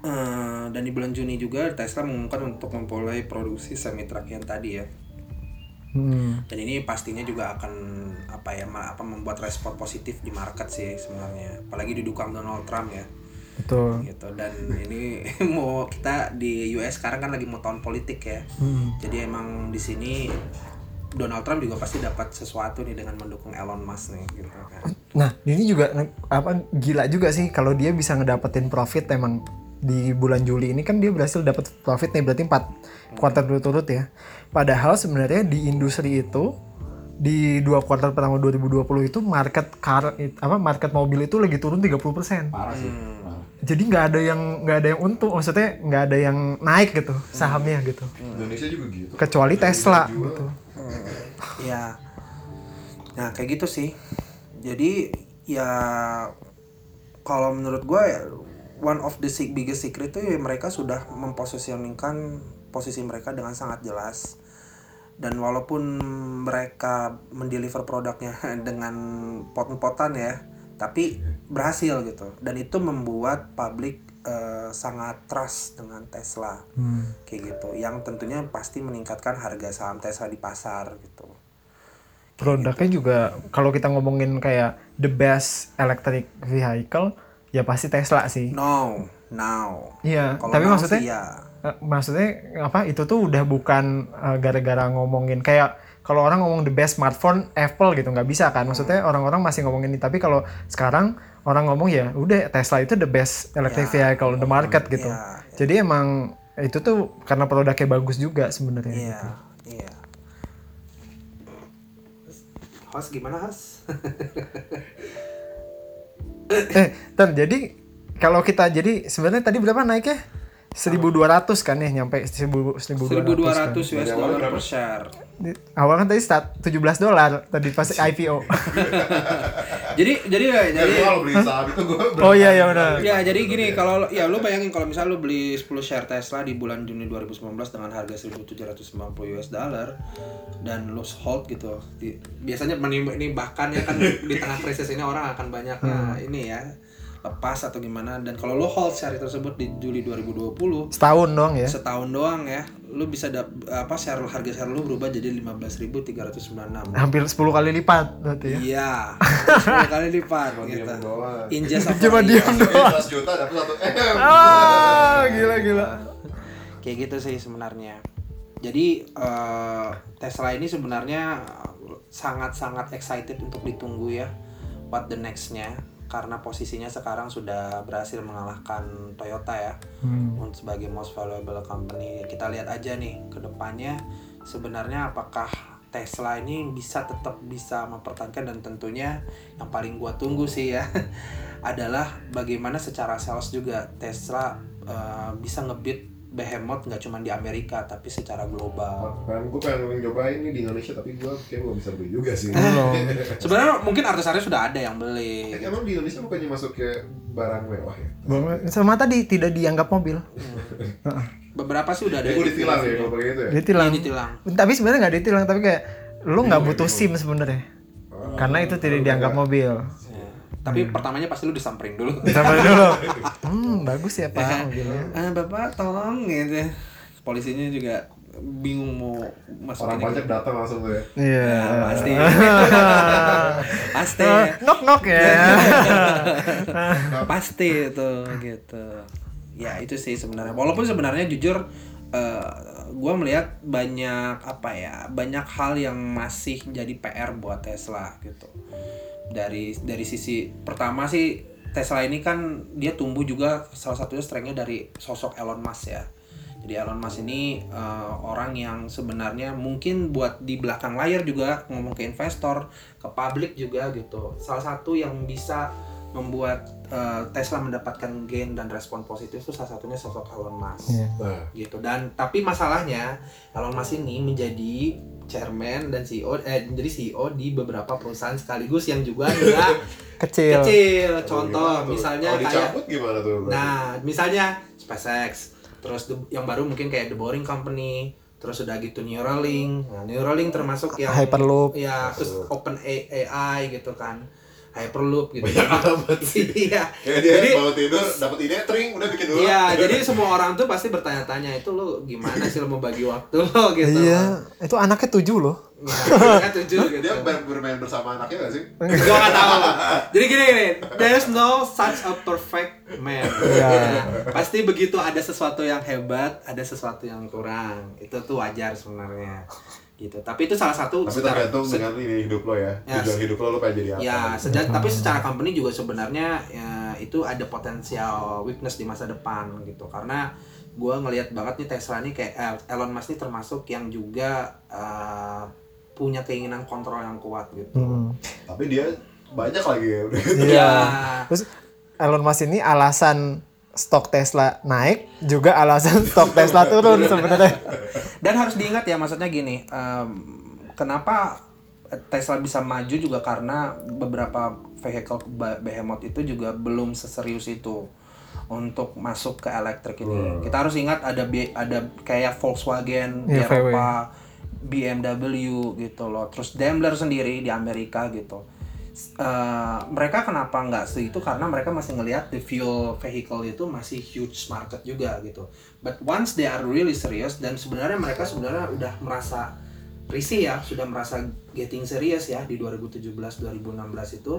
[0.00, 4.78] eh, dan di bulan Juni juga Tesla mengumumkan untuk memulai produksi semi truck yang tadi
[4.78, 4.86] ya.
[5.88, 6.44] Hmm.
[6.44, 7.72] dan ini pastinya juga akan
[8.28, 12.92] apa ya ma- apa membuat respon positif di market sih sebenarnya apalagi didukung Donald Trump
[12.92, 13.08] ya
[13.56, 14.04] Betul.
[14.04, 15.24] gitu dan ini
[15.56, 19.00] mau kita di US sekarang kan lagi mau tahun politik ya Hmm.
[19.00, 20.28] jadi emang di sini
[21.10, 25.30] Donald Trump juga pasti dapat sesuatu nih dengan mendukung Elon Musk nih gitu kan Nah,
[25.42, 25.88] ini juga
[26.28, 29.40] apa gila juga sih kalau dia bisa ngedapetin profit emang
[29.78, 34.10] di bulan Juli ini kan dia berhasil dapat profit nih berarti 4 kuartal berturut ya.
[34.48, 36.52] Padahal sebenarnya di industri itu
[37.10, 41.80] di dua kuartal pertama 2020 itu market car it- apa market mobil itu lagi turun
[41.80, 42.52] 30%.
[42.52, 43.42] parah sih Hmm.
[43.58, 47.82] Jadi nggak ada yang nggak ada yang untung, maksudnya nggak ada yang naik gitu sahamnya
[47.82, 48.06] gitu.
[48.16, 50.30] Indonesia juga gitu Kecuali Tesla Jual.
[50.30, 50.44] gitu.
[51.62, 51.98] Ya.
[53.14, 53.94] Nah kayak gitu sih.
[54.58, 55.12] Jadi
[55.48, 55.70] ya
[57.22, 58.04] kalau menurut gue
[58.78, 64.38] one of the biggest secret itu ya mereka sudah memposisikan posisi mereka dengan sangat jelas.
[65.18, 65.98] Dan walaupun
[66.46, 68.94] mereka mendeliver produknya dengan
[69.50, 70.34] pot-potan ya
[70.78, 71.18] tapi
[71.50, 72.38] berhasil gitu.
[72.38, 76.60] Dan itu membuat publik eh, sangat trust dengan Tesla.
[76.76, 77.16] Hmm.
[77.24, 77.68] kayak gitu.
[77.72, 81.26] Yang tentunya pasti meningkatkan harga saham Tesla di pasar gitu.
[82.38, 83.18] Produknya juga
[83.50, 87.16] kalau kita ngomongin kayak the best electric vehicle
[87.50, 88.52] ya pasti Tesla sih.
[88.54, 89.98] no now.
[90.04, 91.22] Iya, Kalau tapi now maksudnya sih ya.
[91.58, 92.28] Eh, maksudnya
[92.62, 95.74] apa itu tuh udah bukan eh, gara-gara ngomongin kayak
[96.08, 98.64] kalau orang ngomong the best smartphone Apple gitu nggak bisa kan?
[98.64, 100.00] Maksudnya orang-orang masih ngomongin ini.
[100.00, 104.48] Tapi kalau sekarang orang ngomong ya udah Tesla itu the best electric vehicle on the
[104.48, 105.04] market gitu.
[105.04, 109.28] ya, jadi emang itu tuh karena produknya bagus juga sebenarnya iya gitu.
[109.76, 109.90] iya.
[112.88, 113.62] Host gimana host?
[116.48, 117.76] Eh Tan, jadi
[118.16, 120.16] kalau kita jadi sebenarnya tadi berapa naiknya?
[120.72, 122.48] 1200 kan ya nyampe 1000
[122.80, 123.76] 1200 kan.
[123.76, 125.27] 1200 US dollar per share
[125.78, 128.42] awal kan tadi start 17 dolar tadi pas IPO
[129.98, 133.02] jadi jadi ya jadi kalau beli saham itu gue oh iya ya benar.
[133.02, 136.54] Ya jadi gini kalau ya lu bayangin kalau misal lu beli 10 share Tesla di
[136.54, 138.94] bulan Juni 2019 dengan harga 1750
[139.34, 139.98] US dollar
[140.62, 141.82] dan lu hold gitu.
[141.98, 145.98] Di- biasanya menimba ini bahkan ya kan di tengah krisis ini orang akan banyak ya,
[146.22, 146.62] ini ya
[147.18, 148.22] lepas atau gimana.
[148.22, 151.66] Dan kalau lu hold share tersebut di Juli 2020 setahun doang ya?
[151.66, 157.20] Setahun doang ya lu bisa dap, apa share harga share lu berubah jadi 15.396 hampir
[157.20, 158.58] 10 kali lipat berarti ya?
[158.64, 158.92] Iya
[159.60, 160.92] 10 kali lipat gitu.
[161.04, 161.46] doang.
[161.52, 163.04] in just Cuma diam years.
[163.04, 164.14] 15 juta dapat satu M.
[164.16, 165.86] Ah gila gila.
[166.80, 168.00] Kayak gitu sih sebenarnya.
[168.58, 171.44] Jadi eh, Tesla ini sebenarnya
[172.08, 174.28] sangat-sangat excited untuk ditunggu ya
[174.88, 175.76] what the nextnya
[176.08, 178.82] karena posisinya sekarang sudah berhasil mengalahkan
[179.14, 180.38] Toyota ya Hmm.
[180.40, 183.98] untuk sebagai most valuable company kita lihat aja nih ke depannya
[184.42, 185.50] sebenarnya apakah
[185.88, 189.24] Tesla ini bisa tetap bisa mempertahankan dan tentunya
[189.56, 190.84] yang paling gua tunggu sih ya
[191.64, 198.06] adalah bagaimana secara sales juga Tesla eh, bisa ngebit behemoth nggak cuma di Amerika tapi
[198.06, 199.24] secara global.
[199.24, 202.52] Kan gue pengen nyobain nih di Indonesia tapi gue kayak belum bisa beli juga sih.
[203.42, 205.50] Sebenarnya mungkin artis-artis sudah ada yang beli.
[205.50, 206.88] Eh, Emang di Indonesia bukannya masuk ke
[207.30, 208.08] barang mewah ya?
[208.68, 210.18] sama tadi tidak dianggap mobil
[211.54, 212.28] Beberapa sih udah ada.
[212.28, 213.50] Ya gue ditilang ya kalau pakai itu ya.
[213.50, 214.30] ditilang Iya, ditilang.
[214.52, 215.82] tapi sebenarnya nggak ditilang tapi kayak
[216.24, 217.62] lu nggak butuh SIM sebenarnya
[218.34, 219.70] karena itu tidak dianggap mobil
[220.68, 220.74] Ya.
[220.74, 222.12] Tapi pertamanya pasti lu disamperin dulu.
[222.36, 222.88] sampai dulu.
[223.48, 225.02] Hmm bagus ya pak mobilnya.
[225.16, 226.68] Ah bapak tolong gitu.
[227.24, 228.04] Polisinya juga
[228.38, 229.18] bingung mau
[229.64, 231.02] masuk Orang pajak datang langsung tuh ya.
[231.16, 231.58] iya.
[231.90, 232.12] Pasti.
[233.96, 234.28] Pasti.
[234.62, 235.32] Knock knock ya.
[237.24, 238.10] Pasti itu
[238.44, 238.84] gitu.
[239.58, 240.52] Ya itu sih sebenarnya.
[240.52, 241.66] Walaupun sebenarnya jujur
[242.08, 248.48] eh gue melihat banyak apa ya banyak hal yang masih jadi PR buat Tesla gitu
[249.32, 254.88] dari dari sisi pertama sih Tesla ini kan dia tumbuh juga salah satunya strengthnya dari
[254.96, 256.04] sosok Elon Musk ya.
[256.58, 261.94] Jadi Elon Musk ini eh, orang yang sebenarnya mungkin buat di belakang layar juga ngomong
[261.94, 264.34] ke investor ke publik juga gitu.
[264.42, 265.70] Salah satu yang bisa
[266.16, 270.88] membuat eh, Tesla mendapatkan gain dan respon positif itu salah satunya sosok Elon Musk.
[270.88, 271.06] Iya.
[271.20, 271.78] Nah, gitu.
[271.78, 273.20] Dan tapi masalahnya
[273.52, 274.98] Elon Musk ini menjadi
[275.28, 279.76] chairman dan CEO eh menjadi CEO di beberapa perusahaan sekaligus yang juga enggak
[280.24, 281.92] kecil kecil contoh tuh?
[281.92, 283.36] misalnya kalau kayak dicabut gimana tuh?
[283.46, 289.02] nah misalnya SpaceX terus the- yang baru mungkin kayak The Boring Company terus udah gitu
[289.02, 292.46] Neuralink nah, Neuralink termasuk yang Hyperloop ya terus.
[292.48, 294.26] Open AI gitu kan
[294.70, 296.44] hyperloop gitu Banyak amat sih.
[296.66, 299.38] iya Kayak dia Jadi- bangun tidur, dapat ide, tring, udah bikin dulu.
[299.40, 303.36] Iya, jadi semua orang tuh pasti bertanya-tanya itu lu gimana sih lu mau bagi waktu
[303.38, 303.98] lo gitu.
[303.98, 304.22] Iya,
[304.58, 305.56] itu anaknya tujuh loh.
[305.78, 307.00] Ya, kan tujuh gitu.
[307.00, 308.62] Dia ber- bermain bersama anaknya gak sih?
[308.76, 309.58] Gua gak tahu.
[310.10, 310.66] Jadi gini gini,
[310.96, 313.22] there's no such a perfect man.
[313.38, 314.02] Iya.
[314.28, 317.94] Pasti begitu ada sesuatu yang hebat, ada sesuatu yang kurang.
[317.96, 319.46] Itu tuh wajar sebenarnya.
[319.98, 320.14] Gitu.
[320.22, 322.70] Tapi itu salah satu Tapi secara- tergantung se- dengan ini hidup lo ya.
[322.86, 324.00] Ya, Tujuan hidup lo, lo pengen jadi apa.
[324.00, 329.58] Ya, sejak tapi secara company juga sebenarnya ya, itu ada potensial weakness di masa depan
[329.66, 329.90] gitu.
[329.90, 330.30] Karena
[330.72, 335.42] gue ngelihat banget nih Tesla nih kayak El- Elon Musk nih termasuk yang juga uh,
[335.92, 337.74] punya keinginan kontrol yang kuat gitu.
[337.74, 338.14] Hmm.
[338.46, 338.86] Tapi dia
[339.28, 340.00] banyak lagi ya.
[340.06, 340.22] udah.
[340.38, 340.70] Iya.
[341.26, 341.42] Terus
[341.98, 343.42] Elon Musk ini alasan
[343.78, 347.54] stok Tesla naik juga alasan stok Tesla turun sebenarnya.
[348.18, 350.08] Dan harus diingat ya maksudnya gini, em,
[350.74, 351.46] kenapa
[352.10, 357.86] Tesla bisa maju juga karena beberapa vehicle be- behemoth itu juga belum seserius itu
[358.46, 360.42] untuk masuk ke elektrik ini.
[360.42, 363.46] Kita harus ingat ada B- ada kayak Volkswagen di Iya.
[363.46, 364.12] Eropa,
[364.58, 365.48] BMW
[365.78, 366.28] gitu loh.
[366.28, 368.44] Terus Daimler sendiri di Amerika gitu.
[368.98, 374.50] Eh, mereka kenapa nggak segitu karena mereka masih ngelihat the fuel vehicle itu masih huge
[374.50, 375.46] market juga gitu.
[375.78, 379.54] But once they are really serious dan sebenarnya mereka sebenarnya udah merasa
[380.10, 384.34] risih ya, sudah merasa getting serious ya di 2017 2016 itu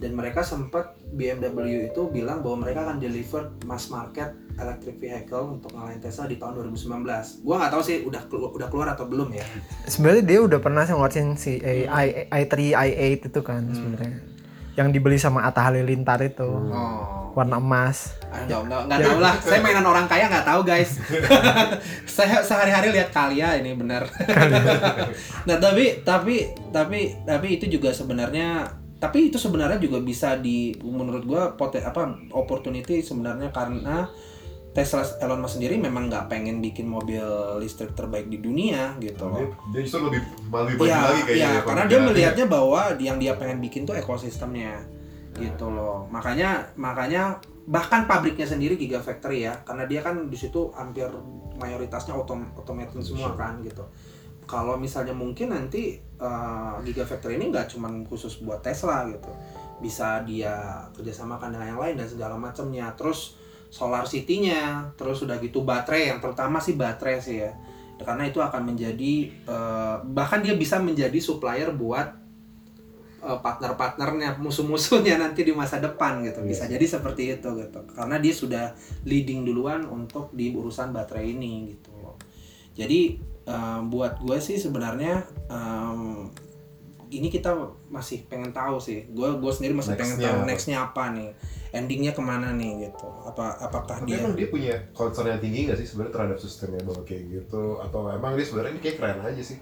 [0.00, 5.72] dan mereka sempat BMW itu bilang bahwa mereka akan deliver mass market electric vehicle untuk
[5.72, 7.44] ngalahin Tesla di tahun 2019.
[7.44, 9.44] Gua nggak tahu sih udah kelu- udah keluar atau belum ya.
[9.84, 14.24] Sebenarnya dia udah pernah sih ngeluarin si i, i, i3, i8 itu kan sebenarnya.
[14.76, 16.48] Yang dibeli sama Atta Halilintar itu.
[16.48, 17.28] Oh.
[17.30, 18.16] Warna emas.
[18.32, 19.34] Ah, Nggak, nggak, nggak tahu lah.
[19.48, 20.96] Saya mainan orang kaya nggak tahu guys.
[22.16, 24.08] saya sehari-hari lihat Kalia ini benar.
[25.44, 31.24] nah tapi tapi tapi tapi itu juga sebenarnya tapi itu sebenarnya juga bisa di menurut
[31.24, 32.04] gua poten apa
[32.36, 34.06] opportunity sebenarnya karena
[34.70, 37.24] Tesla Elon Musk sendiri memang nggak pengen bikin mobil
[37.58, 39.50] listrik terbaik di dunia gitu loh.
[39.74, 41.34] dia justru lebih lebih maju Iya, lagi kayaknya.
[41.34, 44.78] iya, ya, karena dia melihatnya bahwa yang dia pengen bikin tuh ekosistemnya
[45.34, 46.06] gitu loh.
[46.12, 51.10] Makanya makanya bahkan pabriknya sendiri Gigafactory ya, karena dia kan di situ hampir
[51.58, 53.82] mayoritasnya otom otomatis semua kan gitu.
[54.50, 59.30] Kalau misalnya mungkin nanti eh, Gigafactory ini nggak cuman khusus buat Tesla gitu,
[59.78, 62.90] bisa dia kerjasamakan dengan yang lain dan segala macamnya.
[62.98, 63.38] Terus
[63.70, 66.10] solar city-nya, terus udah gitu baterai.
[66.10, 67.54] Yang terutama sih baterai sih ya.
[68.02, 72.10] Karena itu akan menjadi eh, bahkan dia bisa menjadi supplier buat
[73.22, 76.42] eh, partner-partnernya musuh-musuhnya nanti di masa depan gitu.
[76.42, 77.86] Bisa jadi seperti itu gitu.
[77.94, 78.74] Karena dia sudah
[79.06, 82.18] leading duluan untuk di urusan baterai ini gitu loh.
[82.74, 86.28] Jadi eh, buat gue sih sebenarnya em,
[87.10, 87.50] ini kita
[87.90, 89.10] masih pengen tahu sih.
[89.10, 91.30] Gue gue sendiri masih pengen Nextnya tahu nextnya apa nih?
[91.70, 93.06] Endingnya ke mana nih gitu.
[93.26, 97.02] Apa apakah Tapi dia emang dia punya concern yang tinggi gak sih sebenarnya terhadap sustainable
[97.02, 99.58] kayak gitu atau emang dia sebenarnya ini kayak keren aja sih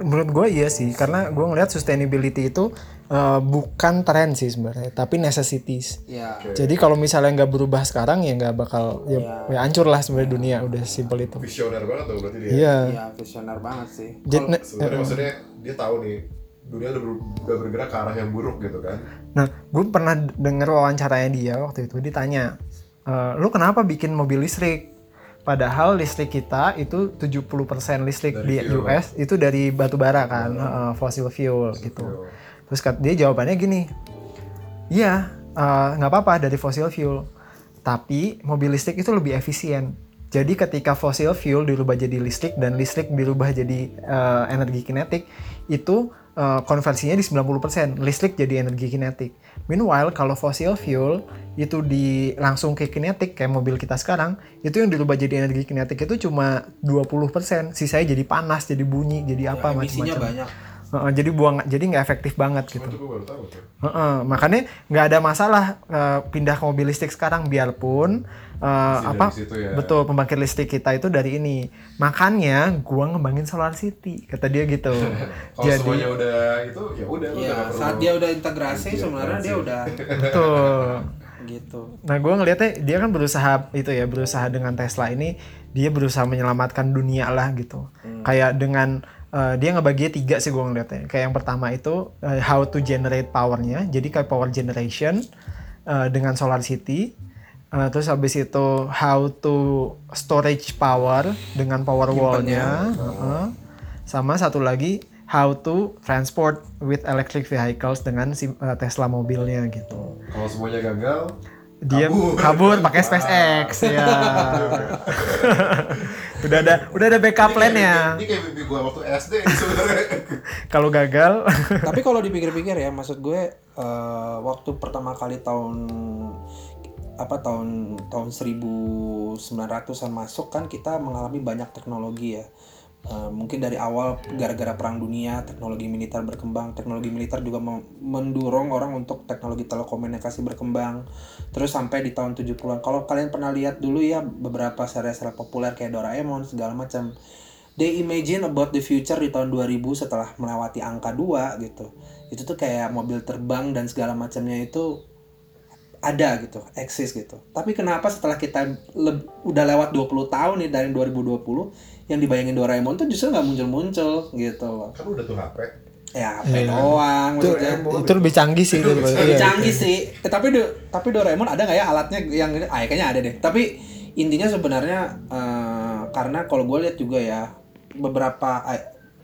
[0.00, 2.72] Menurut gue iya sih, karena gue ngeliat sustainability itu
[3.06, 6.00] eh, bukan tren sih sebenarnya, tapi necessities.
[6.04, 6.54] ya Oke.
[6.54, 9.34] Jadi kalau misalnya nggak berubah sekarang ya nggak bakal ya, Iya.
[9.48, 11.36] ya hancur lah sebenarnya dunia udah simple itu.
[11.38, 12.76] visioner banget tuh berarti dia Iya.
[12.88, 16.18] ya visioner banget sih Jadi, sebenarnya maksudnya dia tahu nih
[16.62, 18.98] dunia udah, ber- udah bergerak ke arah yang buruk gitu kan
[19.30, 22.58] Nah, gue pernah denger wawancaranya dia waktu itu ditanya,
[23.00, 24.90] e, lu kenapa bikin mobil listrik?
[25.40, 28.84] Padahal listrik kita itu 70% listrik Dari di fuel.
[28.84, 32.04] US itu dari batu bara kan, eh, fossil fuel gitu.
[32.04, 32.28] Fuel.
[32.68, 33.80] Terus dia jawabannya gini,
[34.92, 37.24] iya eh, nggak apa-apa dari fossil fuel,
[37.80, 39.96] tapi mobil listrik itu lebih efisien.
[40.30, 45.24] Jadi ketika fossil fuel dirubah jadi listrik dan listrik dirubah jadi eh, energi kinetik,
[45.72, 49.32] itu eh, konversinya di 90%, listrik jadi energi kinetik.
[49.70, 51.22] Meanwhile kalau fossil fuel
[51.58, 55.98] itu di langsung ke kinetik kayak mobil kita sekarang, itu yang dirubah jadi energi kinetik
[56.06, 60.22] itu cuma 20%, sisanya jadi panas, jadi bunyi, jadi apa emisinya macam-macam.
[60.22, 60.48] banyak
[60.90, 62.98] Heeh, jadi buang jadi nggak efektif banget Cuma gitu.
[62.98, 68.26] baru tahu tuh Heeh, makanya nggak ada masalah eh, pindah ke mobil listrik sekarang biarpun
[68.60, 69.70] eh, Masih apa dari situ ya.
[69.72, 71.66] betul pembangkit listrik kita itu dari ini.
[71.96, 74.92] Makanya gua ngembangin solar city kata dia gitu.
[75.54, 79.62] kalau Jadi- semuanya udah itu ya udah ya saat dia udah integrasi sebenarnya dia integrasi.
[79.62, 79.80] udah
[80.20, 80.84] betul.
[81.50, 85.34] gitu Nah gua ngelihatnya dia kan berusaha itu ya berusaha dengan Tesla ini
[85.70, 87.88] dia berusaha menyelamatkan dunia lah gitu.
[88.20, 89.00] Kayak dengan
[89.30, 91.06] eh, dia ngebagi tiga sih gua ngeliatnya.
[91.06, 93.86] Kayak yang pertama itu eh, how to generate powernya.
[93.86, 95.24] Jadi kayak power generation
[95.84, 97.14] eh, dengan solar city.
[97.70, 99.56] Eh, terus habis itu how to
[100.10, 102.90] storage power dengan power wallnya.
[102.90, 103.44] Heeh.
[104.02, 110.18] Sama satu lagi how to transport with electric vehicles dengan si uh, Tesla mobilnya gitu.
[110.34, 111.30] Kalau semuanya gagal,
[111.80, 112.36] Dia Kabur.
[112.36, 114.04] kabur pakai SpaceX ya.
[116.44, 118.18] udah ada udah ada backup plan-nya.
[118.20, 120.04] Ini kayak mimpi gua waktu SD sebenarnya.
[120.68, 121.46] Kalau gagal
[121.80, 125.88] Tapi kalau dipikir-pikir ya, maksud gue eh, waktu pertama kali tahun
[127.20, 132.48] apa tahun tahun 1900-an masuk kan kita mengalami banyak teknologi ya.
[133.00, 137.56] Eh, mungkin dari awal gara-gara perang dunia teknologi militer berkembang teknologi militer juga
[137.96, 141.08] mendorong orang untuk teknologi telekomunikasi berkembang.
[141.48, 145.96] Terus sampai di tahun 70-an kalau kalian pernah lihat dulu ya beberapa serial-serial populer kayak
[145.96, 147.16] Doraemon segala macam.
[147.80, 151.96] They imagine about the future di tahun 2000 setelah melewati angka 2 gitu.
[152.28, 155.09] Itu tuh kayak mobil terbang dan segala macamnya itu
[156.00, 157.36] ada gitu, eksis gitu.
[157.46, 161.44] Tapi kenapa setelah kita leb- udah lewat 20 tahun nih dari 2020
[162.06, 164.90] yang dibayangin Doraemon tuh justru nggak muncul-muncul gitu loh.
[164.90, 165.58] Kan udah tuh HP.
[166.10, 167.74] Ya, apa doang itu, maksudnya.
[168.02, 168.90] itu lebih canggih sih itu.
[168.90, 169.38] Lebih Iya.
[169.38, 169.96] canggih sih.
[170.10, 172.66] Eh, tapi Do- tapi Doraemon ada nggak ya alatnya yang ini?
[172.66, 173.34] Ah, kayaknya ada deh.
[173.36, 173.62] Tapi
[174.16, 177.54] intinya sebenarnya eh, karena kalau gue lihat juga ya
[177.92, 178.82] beberapa eh,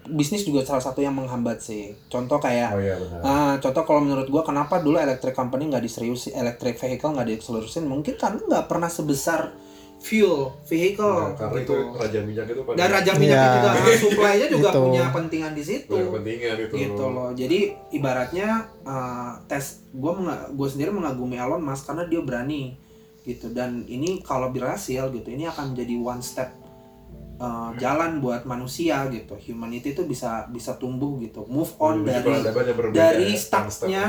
[0.08, 1.94] bisnis juga salah satu yang menghambat sih.
[2.06, 3.20] Contoh kayak Oh iya benar.
[3.20, 7.84] Ah, contoh kalau menurut gua kenapa dulu electric company nggak diseriusin, electric vehicle nggak diseriusin?
[7.84, 9.50] Mungkin karena nggak pernah sebesar
[9.96, 11.96] fuel vehicle Nah, karena itu gitu.
[11.96, 13.50] raja minyak itu pada Dan raja minyak Iya.
[13.50, 14.80] juga ah, supply-nya juga Gitu.
[14.82, 15.88] punya kepentingan di situ.
[15.88, 16.74] punya kepentingan itu.
[16.76, 17.28] Gitu loh.
[17.32, 17.58] Jadi
[17.90, 18.48] ibaratnya
[18.82, 22.76] uh, tes gua menga- gua sendiri mengagumi Elon Musk karena dia berani
[23.22, 26.46] gitu dan ini kalau berhasil gitu ini akan menjadi one step
[27.38, 29.36] uh, jalan buat manusia gitu.
[29.36, 31.44] Humanity itu bisa bisa tumbuh gitu.
[31.46, 34.04] Move on Menuju dari berbeda dari ya, stucknya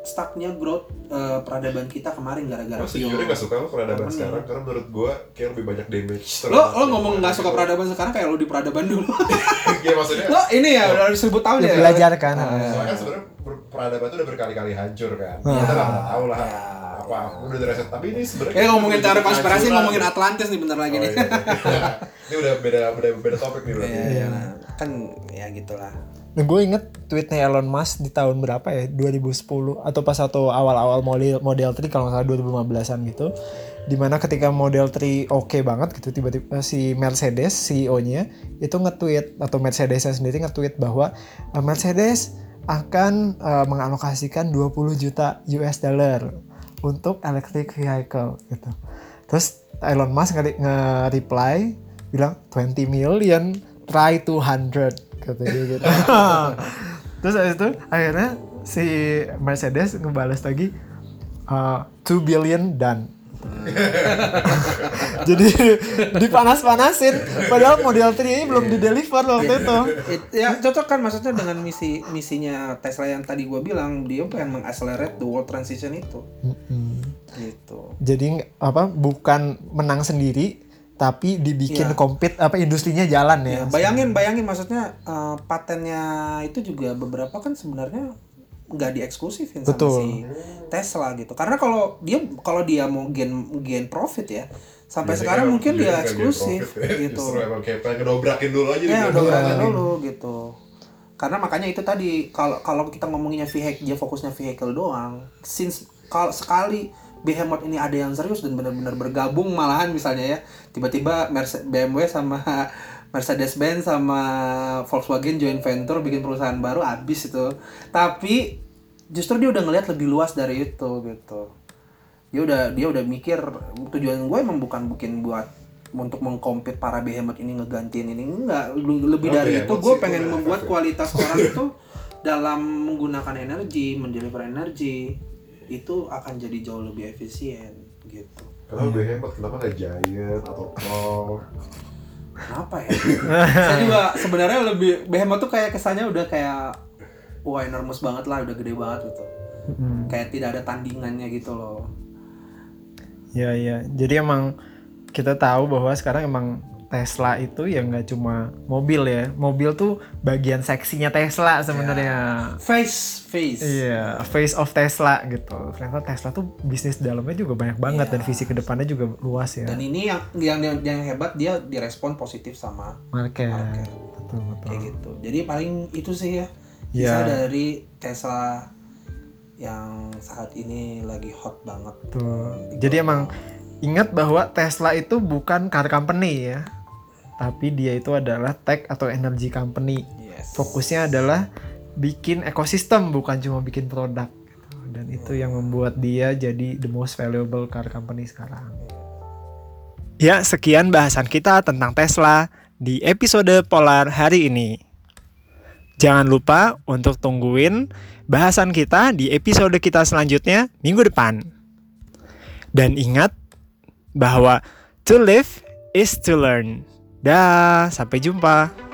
[0.00, 4.16] stucknya growth uh, peradaban kita kemarin gara-gara Gue sejujurnya gak suka lo peradaban Company.
[4.16, 6.28] sekarang karena menurut gue kayak lebih banyak damage.
[6.46, 9.04] lo lo ngomong nggak suka peradaban sekarang kayak lo di peradaban dulu
[9.84, 10.26] Iya maksudnya.
[10.26, 12.36] lo ini ya udah seribu tahun ya Belajar kan.
[12.40, 15.36] Soalnya kan sebenarnya ber- peradaban itu udah berkali-kali hancur kan.
[15.38, 15.52] Ah.
[15.52, 16.46] Kita nggak pernah tahu lah Ya,
[17.08, 20.96] apa udah dari Tapi ini sebenarnya kayak ngomongin teori konspirasi ngomongin Atlantis nih bentar lagi
[20.96, 21.12] Oh, nih.
[21.14, 21.88] iya.
[22.28, 23.98] ini udah beda beda beda topik nih berarti.
[24.12, 24.44] Iya, nah,
[24.76, 24.88] kan
[25.28, 25.92] ya gitulah.
[26.28, 28.86] Nah, gue inget tweetnya Elon Musk di tahun berapa ya?
[28.86, 29.42] 2010
[29.82, 33.26] atau pas atau awal-awal model model 3 kalau nggak salah 2015an gitu.
[33.88, 38.28] Di mana ketika model 3 oke banget gitu tiba-tiba si Mercedes CEO-nya
[38.60, 41.10] itu nge-tweet atau Mercedes sendiri nge-tweet bahwa
[41.50, 42.38] eh, Mercedes
[42.68, 46.22] akan eh, mengalokasikan 20 juta US dollar
[46.82, 48.70] untuk electric vehicle gitu.
[49.28, 51.56] Terus Elon Musk nge- nge-reply
[52.10, 53.52] bilang 20 million
[53.88, 55.84] try 200 katanya gitu.
[57.20, 58.28] Terus habis itu akhirnya
[58.62, 58.84] si
[59.42, 60.70] Mercedes ngebales lagi
[61.50, 63.10] uh, 2 billion done.
[65.28, 65.46] Jadi
[66.14, 67.14] dipanas-panasin
[67.46, 69.78] padahal model 3 ini belum di-deliver waktu itu.
[70.08, 74.58] It- ya cocok kan maksudnya dengan misi misinya Tesla yang tadi gue bilang dia pengen
[74.58, 76.20] mengaccelerate the world transition itu
[77.30, 78.28] gitu Jadi
[78.58, 80.64] apa bukan menang sendiri
[80.94, 81.94] tapi dibikin Iya.
[81.94, 83.52] compete apa industrinya jalan ya.
[83.52, 86.02] Ya, bayangin, bayangin maksudnya eh, patennya
[86.42, 88.18] itu juga beberapa kan sebenarnya
[88.68, 89.96] nggak dieksklusifin sama Betul.
[89.96, 90.06] si
[90.68, 91.32] Tesla gitu.
[91.32, 93.32] Karena kalau dia kalau dia mau gain
[93.64, 94.44] gain profit ya,
[94.86, 97.02] sampai Biasanya sekarang mungkin dia eksklusif profit ya.
[97.08, 97.24] gitu.
[97.24, 100.36] Justru emang kayak pengen ngedobrakin dulu aja Ya, udah berani dulu gitu.
[101.18, 105.24] Karena makanya itu tadi kalau kalau kita ngomonginnya vehicle dia fokusnya vehicle doang.
[105.42, 110.38] Since kalau sekali Behemoth ini ada yang serius dan benar-benar bergabung malahan misalnya ya
[110.70, 111.26] tiba-tiba
[111.66, 112.38] BMW sama
[113.08, 114.20] Mercedes-Benz sama
[114.84, 117.56] Volkswagen joint venture bikin perusahaan baru habis itu.
[117.88, 118.68] Tapi
[119.08, 121.42] justru dia udah ngelihat lebih luas dari itu gitu
[122.28, 123.40] dia udah dia udah mikir
[123.88, 125.48] tujuan gue emang bukan bikin buat
[125.96, 130.22] untuk mengkompet para behemoth ini ngegantiin ini enggak lebih Oh, dari behemoth itu gue pengen
[130.28, 131.64] behemoth membuat kualitas orang itu
[132.20, 135.16] dalam menggunakan energi mendeliver energi
[135.72, 137.72] itu akan jadi jauh lebih efisien
[138.04, 139.32] gitu gue hebat?
[139.32, 140.76] Kenapa nggak Giant atau?
[142.38, 142.90] Kenapa ya
[143.50, 146.78] saya juga sebenarnya lebih behemoth tuh kayak kesannya udah kayak
[147.42, 149.24] wah enormous banget lah udah gede banget gitu
[149.68, 150.08] Mm-mm.
[150.08, 151.84] kayak tidak ada tandingannya gitu loh
[153.28, 153.84] Ya ya.
[153.84, 154.56] Jadi emang
[155.12, 159.28] kita tahu bahwa sekarang emang Tesla itu ya nggak cuma mobil ya.
[159.36, 162.16] Mobil tuh bagian seksinya Tesla sebenarnya.
[162.56, 165.76] face face Iya, face of Tesla gitu.
[165.76, 168.12] Ternyata Tesla tuh bisnis dalamnya juga banyak banget Iya.
[168.16, 169.68] dan visi ke depannya juga luas ya.
[169.68, 173.52] Dan ini yang yang yang, yang hebat dia direspon positif sama Market.
[173.52, 173.88] Market.
[174.16, 174.68] Betul betul.
[174.72, 175.10] kayak gitu.
[175.20, 176.46] Jadi paling itu sih ya.
[176.96, 177.12] Iya.
[177.12, 177.66] Bisa dari
[178.00, 178.64] Tesla
[179.60, 181.92] yang saat ini lagi hot banget.
[182.08, 182.80] Betul.
[182.80, 183.28] Jadi emang
[183.84, 186.64] ingat bahwa Tesla itu bukan car company ya.
[187.38, 190.02] Tapi dia itu adalah tech atau energy company.
[190.38, 190.54] Yes.
[190.54, 191.50] fokusnya adalah
[191.98, 194.78] bikin ekosistem bukan cuma bikin produk gitu.
[194.94, 198.70] dan itu yang membuat dia jadi the most valuable car company sekarang
[200.22, 202.46] ya sekian bahasan kita tentang Tesla
[202.78, 204.78] di episode Polar hari ini
[205.98, 207.90] jangan lupa untuk tungguin
[208.30, 211.42] bahasan kita di episode kita selanjutnya minggu depan
[212.70, 213.34] dan ingat
[214.14, 214.62] bahwa
[215.02, 215.66] to live
[215.98, 216.86] is to learn
[217.18, 218.87] dah sampai jumpa